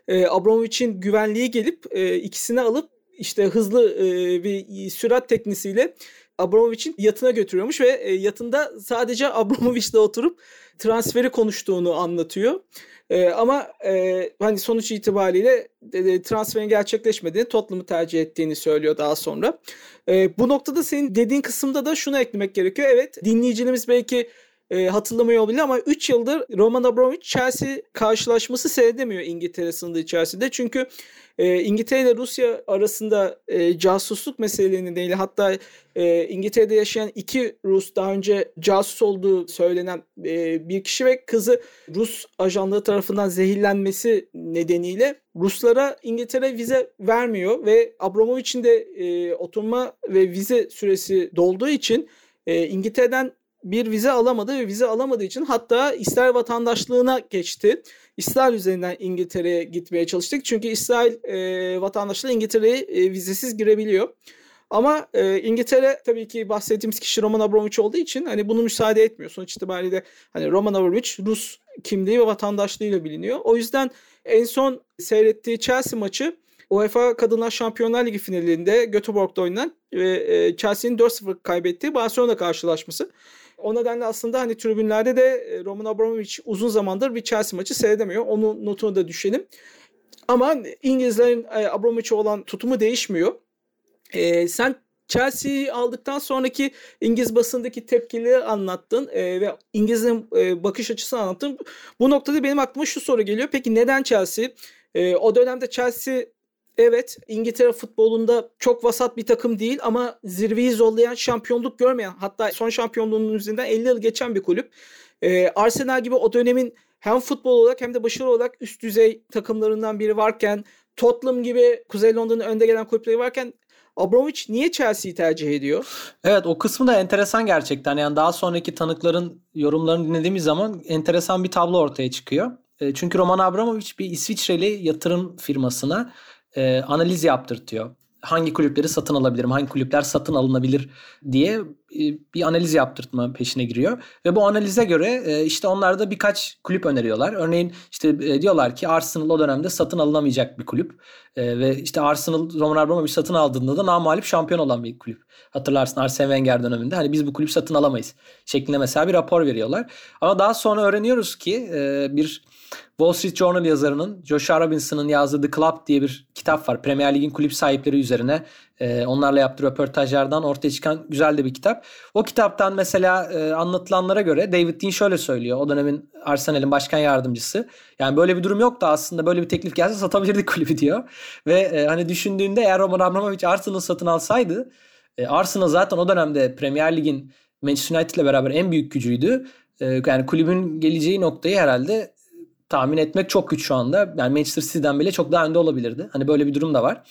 e, 0.09 0.27
Abramovich'in 0.27 1.01
güvenliği 1.01 1.51
gelip 1.51 1.85
e, 1.91 2.17
ikisini 2.17 2.61
alıp 2.61 2.91
işte 3.19 3.45
hızlı 3.45 3.95
e, 3.95 4.45
bir 4.45 4.91
sürat 4.91 5.29
teknisiyle 5.29 5.95
Abramovich'in 6.39 6.95
yatına 6.99 7.31
götürüyormuş 7.31 7.81
ve 7.81 7.89
e, 7.89 8.15
yatında 8.15 8.73
sadece 8.81 9.29
Abramovich'le 9.33 9.95
oturup 9.95 10.41
transferi 10.79 11.31
konuştuğunu 11.31 11.95
anlatıyor. 11.95 12.61
E, 13.11 13.29
ama 13.29 13.73
e, 13.85 14.31
hani 14.39 14.59
sonuç 14.59 14.93
itibariyle 14.93 15.69
e, 15.93 16.23
transferin 16.23 16.69
gerçekleşmediğini, 16.69 17.49
Tottenham'ı 17.49 17.87
tercih 17.87 18.21
ettiğini 18.21 18.57
söylüyor 18.57 18.97
daha 18.97 19.17
sonra. 19.17 19.59
E, 20.09 20.39
bu 20.39 20.49
noktada 20.49 20.83
senin 20.83 21.15
dediğin 21.15 21.41
kısımda 21.41 21.87
da 21.87 21.97
şunu 21.97 22.19
eklemek 22.19 22.55
gerekiyor. 22.55 22.89
Evet 22.89 23.25
dinleyicilerimiz 23.25 23.89
belki 23.89 24.29
e, 24.71 24.87
hatırlamıyor 24.87 25.43
olabilir 25.43 25.59
ama 25.59 25.79
3 25.79 26.11
yıldır 26.11 26.45
Roman 26.57 26.83
Abramovich 26.83 27.23
Chelsea 27.23 27.77
karşılaşması 27.93 28.69
seyredemiyor 28.69 29.23
İngiltere 29.23 29.73
sınırı 29.73 29.99
içerisinde. 29.99 30.51
Çünkü 30.51 30.87
e, 31.39 31.63
İngiltere 31.63 32.01
ile 32.01 32.17
Rusya 32.17 32.63
arasında 32.67 33.41
e, 33.49 33.79
casusluk 33.79 34.39
meseleleri 34.39 34.85
nedeniyle 34.85 35.15
hatta 35.15 35.57
e, 35.97 36.29
İngiltere'de 36.29 36.75
yaşayan 36.75 37.11
iki 37.15 37.57
Rus 37.65 37.95
daha 37.97 38.13
önce 38.13 38.53
casus 38.61 39.03
olduğu 39.03 39.49
söylenen 39.49 40.03
e, 40.25 40.69
bir 40.69 40.85
kişi 40.85 41.05
ve 41.05 41.25
kızı 41.25 41.63
Rus 41.95 42.27
ajanlığı 42.39 42.85
tarafından 42.85 43.29
zehirlenmesi 43.29 44.29
nedeniyle 44.35 45.21
Ruslara 45.37 45.97
İngiltere 46.03 46.55
vize 46.55 46.91
vermiyor 47.01 47.67
ve 47.67 47.95
Abramovich'in 47.99 48.65
de 48.65 48.77
e, 48.77 49.35
oturma 49.35 49.93
ve 50.09 50.31
vize 50.31 50.71
süresi 50.71 51.31
dolduğu 51.37 51.69
için 51.69 52.09
e, 52.47 52.67
İngiltere'den 52.67 53.33
bir 53.65 53.91
vize 53.91 54.11
alamadı 54.11 54.59
ve 54.59 54.67
vize 54.67 54.87
alamadığı 54.87 55.25
için 55.25 55.45
hatta 55.45 55.93
İsrail 55.93 56.35
vatandaşlığına 56.35 57.21
geçti. 57.31 57.83
İsrail 58.17 58.55
üzerinden 58.55 58.97
İngiltere'ye 58.99 59.65
gitmeye 59.65 60.07
çalıştık. 60.07 60.45
Çünkü 60.45 60.69
İsrail 60.69 61.25
e, 61.25 61.81
vatandaşları 61.81 62.33
İngiltere'ye 62.33 62.77
e, 62.77 63.11
vizesiz 63.11 63.57
girebiliyor. 63.57 64.09
Ama 64.71 65.07
e, 65.15 65.41
İngiltere 65.41 66.01
tabii 66.07 66.29
ki 66.29 66.49
bahsettiğimiz 66.49 67.01
kişi 67.01 67.23
Roman 67.23 67.41
Abramovich 67.41 67.81
olduğu 67.81 67.97
için 67.97 68.27
hani 68.27 68.49
bunu 68.49 68.63
müsaade 68.63 69.03
etmiyor. 69.03 69.31
Sonuç 69.31 69.57
itibariyle 69.57 70.03
hani 70.33 70.51
Roman 70.51 70.75
Abramovich 70.75 71.21
Rus 71.21 71.59
kimliği 71.85 72.21
ve 72.21 72.27
vatandaşlığıyla 72.27 73.05
biliniyor. 73.05 73.39
O 73.45 73.57
yüzden 73.57 73.91
en 74.25 74.45
son 74.45 74.81
seyrettiği 74.99 75.61
Chelsea 75.61 75.99
maçı 75.99 76.37
UEFA 76.71 77.17
Kadınlar 77.17 77.51
Şampiyonlar 77.51 78.07
Ligi 78.07 78.19
finalinde 78.19 78.85
Göteborg'da 78.85 79.43
oynanan 79.43 79.75
ve 79.93 80.35
e, 80.35 80.57
Chelsea'nin 80.57 80.99
4-0 80.99 81.37
kaybettiği 81.43 81.95
Barcelona 81.95 82.37
karşılaşması. 82.37 83.11
O 83.63 83.75
nedenle 83.75 84.05
aslında 84.05 84.41
hani 84.41 84.57
tribünlerde 84.57 85.17
de 85.17 85.23
e, 85.23 85.65
Roman 85.65 85.85
Abramovich 85.85 86.39
uzun 86.45 86.69
zamandır 86.69 87.15
bir 87.15 87.25
Chelsea 87.25 87.57
maçı 87.57 87.75
seyredemiyor. 87.75 88.27
Onun 88.27 88.67
notunu 88.67 88.97
da 88.97 89.09
düşelim. 89.09 89.47
Ama 90.29 90.57
İngilizlerin 90.83 91.45
e, 91.45 91.69
Abramovich'e 91.69 92.15
olan 92.15 92.43
tutumu 92.43 92.81
değişmiyor. 92.81 93.35
E, 94.13 94.49
sen 94.49 94.75
Chelsea'yi 95.09 95.73
aldıktan 95.73 96.19
sonraki 96.19 96.71
İngiliz 97.01 97.35
basındaki 97.35 97.87
tepkileri 97.87 98.45
anlattın 98.45 99.09
e, 99.13 99.41
ve 99.41 99.57
İngiliz'in 99.73 100.29
e, 100.37 100.65
bakış 100.65 100.91
açısını 100.91 101.21
anlattın. 101.21 101.59
Bu 102.01 102.11
noktada 102.11 102.43
benim 102.43 102.59
aklıma 102.59 102.87
şu 102.87 103.01
soru 103.01 103.23
geliyor. 103.23 103.49
Peki 103.53 103.75
neden 103.75 104.03
Chelsea? 104.03 104.49
E, 104.95 105.17
o 105.17 105.35
dönemde 105.35 105.71
Chelsea 105.71 106.25
evet 106.81 107.19
İngiltere 107.29 107.73
futbolunda 107.73 108.49
çok 108.59 108.85
vasat 108.85 109.17
bir 109.17 109.27
takım 109.27 109.59
değil 109.59 109.79
ama 109.83 110.19
zirveyi 110.25 110.73
zorlayan 110.73 111.15
şampiyonluk 111.15 111.79
görmeyen 111.79 112.13
hatta 112.19 112.51
son 112.53 112.71
şampiyonluğunun 112.71 113.35
üzerinden 113.35 113.67
50 113.67 113.89
yıl 113.89 114.01
geçen 114.01 114.35
bir 114.35 114.43
kulüp. 114.43 114.73
E, 115.23 115.49
Arsenal 115.49 116.03
gibi 116.05 116.15
o 116.15 116.33
dönemin 116.33 116.75
hem 117.01 117.21
futbol 117.21 117.53
olarak 117.53 117.81
hem 117.81 117.95
de 117.95 118.03
başarı 118.03 118.29
olarak 118.29 118.63
üst 118.63 118.83
düzey 118.83 119.23
takımlarından 119.33 120.01
biri 120.01 120.17
varken 120.17 120.65
Tottenham 120.97 121.43
gibi 121.43 121.85
Kuzey 121.89 122.15
Londra'nın 122.15 122.45
önde 122.45 122.67
gelen 122.67 122.87
kulüpleri 122.87 123.19
varken 123.19 123.53
Abramovich 123.97 124.51
niye 124.51 124.73
Chelsea'yi 124.73 125.15
tercih 125.15 125.51
ediyor? 125.51 125.87
Evet 126.25 126.47
o 126.47 126.59
kısmı 126.59 126.87
da 126.87 127.01
enteresan 127.01 127.47
gerçekten. 127.47 127.97
Yani 127.97 128.17
daha 128.17 128.33
sonraki 128.33 128.75
tanıkların 128.75 129.43
yorumlarını 129.55 130.09
dinlediğimiz 130.09 130.45
zaman 130.45 130.83
enteresan 130.89 131.45
bir 131.45 131.51
tablo 131.51 131.79
ortaya 131.79 132.11
çıkıyor. 132.11 132.51
E, 132.81 132.95
çünkü 132.95 133.19
Roman 133.19 133.39
Abramovich 133.39 133.99
bir 133.99 134.11
İsviçreli 134.11 134.87
yatırım 134.87 135.37
firmasına 135.37 136.13
e, 136.57 136.83
analiz 136.83 137.25
yaptırtıyor. 137.25 137.97
Hangi 138.21 138.53
kulüpleri 138.53 138.89
satın 138.89 139.15
alabilirim, 139.15 139.51
hangi 139.51 139.69
kulüpler 139.69 140.03
satın 140.03 140.35
alınabilir 140.35 140.91
diye 141.33 141.61
bir 142.35 142.43
analiz 142.43 142.75
yaptırtma 142.75 143.33
peşine 143.33 143.65
giriyor. 143.65 144.03
Ve 144.27 144.37
bu 144.37 144.47
analize 144.47 144.85
göre 144.85 145.23
e, 145.27 145.45
işte 145.45 145.69
onlar 145.69 145.99
da 145.99 146.11
birkaç 146.11 146.59
kulüp 146.65 146.87
öneriyorlar. 146.87 147.33
Örneğin 147.33 147.73
işte 147.93 148.09
e, 148.09 148.43
diyorlar 148.43 148.77
ki 148.77 148.89
Arsenal 148.89 149.31
o 149.31 149.39
dönemde 149.39 149.69
satın 149.71 149.99
alınamayacak 149.99 150.59
bir 150.59 150.67
kulüp. 150.67 151.01
Ve 151.37 151.77
işte 151.77 152.01
Arsenal 152.01 152.51
Roman 152.59 152.77
Abramovich 152.77 153.13
satın 153.13 153.35
aldığında 153.35 153.77
da 153.77 153.87
namalip 153.87 154.25
şampiyon 154.25 154.61
olan 154.61 154.85
bir 154.85 154.99
kulüp. 154.99 155.23
Hatırlarsın 155.51 156.01
Arsene 156.01 156.27
Wenger 156.27 156.63
döneminde 156.63 156.97
hani 156.97 157.13
biz 157.13 157.27
bu 157.27 157.33
kulüp 157.33 157.51
satın 157.51 157.75
alamayız 157.75 158.15
şeklinde 158.47 158.79
mesela 158.79 159.09
bir 159.09 159.13
rapor 159.13 159.47
veriyorlar. 159.47 159.93
Ama 160.21 160.39
daha 160.39 160.55
sonra 160.55 160.83
öğreniyoruz 160.83 161.37
ki 161.37 161.69
bir 162.11 162.45
Wall 163.01 163.13
Street 163.13 163.37
Journal 163.37 163.65
yazarının 163.65 164.25
Joshua 164.25 164.61
Robinson'ın 164.61 165.09
yazdığı 165.09 165.41
The 165.41 165.51
Club 165.57 165.87
diye 165.87 166.03
bir 166.03 166.29
kitap 166.35 166.69
var. 166.69 166.83
Premier 166.83 167.15
Lig'in 167.15 167.31
kulüp 167.31 167.55
sahipleri 167.55 168.01
üzerine 168.01 168.45
e, 168.81 169.07
onlarla 169.07 169.41
yaptığı 169.41 169.63
röportajlardan 169.63 170.45
ortaya 170.45 170.71
çıkan 170.71 171.07
güzel 171.09 171.39
de 171.39 171.45
bir 171.45 171.55
kitap. 171.55 171.85
O 172.15 172.23
kitaptan 172.23 172.75
mesela 172.75 173.33
e, 173.33 173.53
anlatılanlara 173.53 174.21
göre 174.21 174.53
David 174.53 174.83
Dean 174.83 174.91
şöyle 174.91 175.19
söylüyor. 175.19 175.59
O 175.61 175.69
dönemin 175.69 176.11
Arsenal'in 176.25 176.71
başkan 176.71 176.99
yardımcısı. 176.99 177.69
Yani 177.99 178.17
böyle 178.17 178.37
bir 178.37 178.43
durum 178.43 178.61
yok 178.61 178.81
da 178.81 178.89
aslında 178.89 179.27
böyle 179.27 179.43
bir 179.43 179.49
teklif 179.49 179.77
gelse 179.77 179.95
satabilirdik 179.95 180.49
kulübü 180.55 180.79
diyor. 180.79 181.11
Ve 181.47 181.61
e, 181.61 181.87
hani 181.87 182.09
düşündüğünde 182.09 182.61
eğer 182.61 182.79
Roman 182.79 183.01
Abramovich 183.01 183.49
Arsenal 183.49 183.81
satın 183.81 184.07
alsaydı 184.07 184.71
e, 185.19 185.27
Arsenal 185.27 185.69
zaten 185.69 185.97
o 185.97 186.09
dönemde 186.09 186.55
Premier 186.57 186.97
Lig'in 186.97 187.33
Manchester 187.63 187.97
United 187.97 188.15
ile 188.15 188.25
beraber 188.25 188.51
en 188.51 188.73
büyük 188.73 188.93
gücüydü. 188.93 189.47
Yani 190.07 190.27
kulübün 190.27 190.81
geleceği 190.81 191.21
noktayı 191.21 191.59
herhalde 191.59 192.15
tahmin 192.69 192.97
etmek 192.97 193.31
çok 193.31 193.51
güç 193.51 193.67
şu 193.67 193.75
anda. 193.75 194.15
Yani 194.19 194.33
Manchester 194.33 194.63
City'den 194.63 195.01
bile 195.01 195.13
çok 195.13 195.33
daha 195.33 195.47
önde 195.47 195.59
olabilirdi. 195.59 196.09
Hani 196.13 196.29
böyle 196.29 196.47
bir 196.47 196.55
durum 196.55 196.75
da 196.75 196.83
var. 196.83 197.03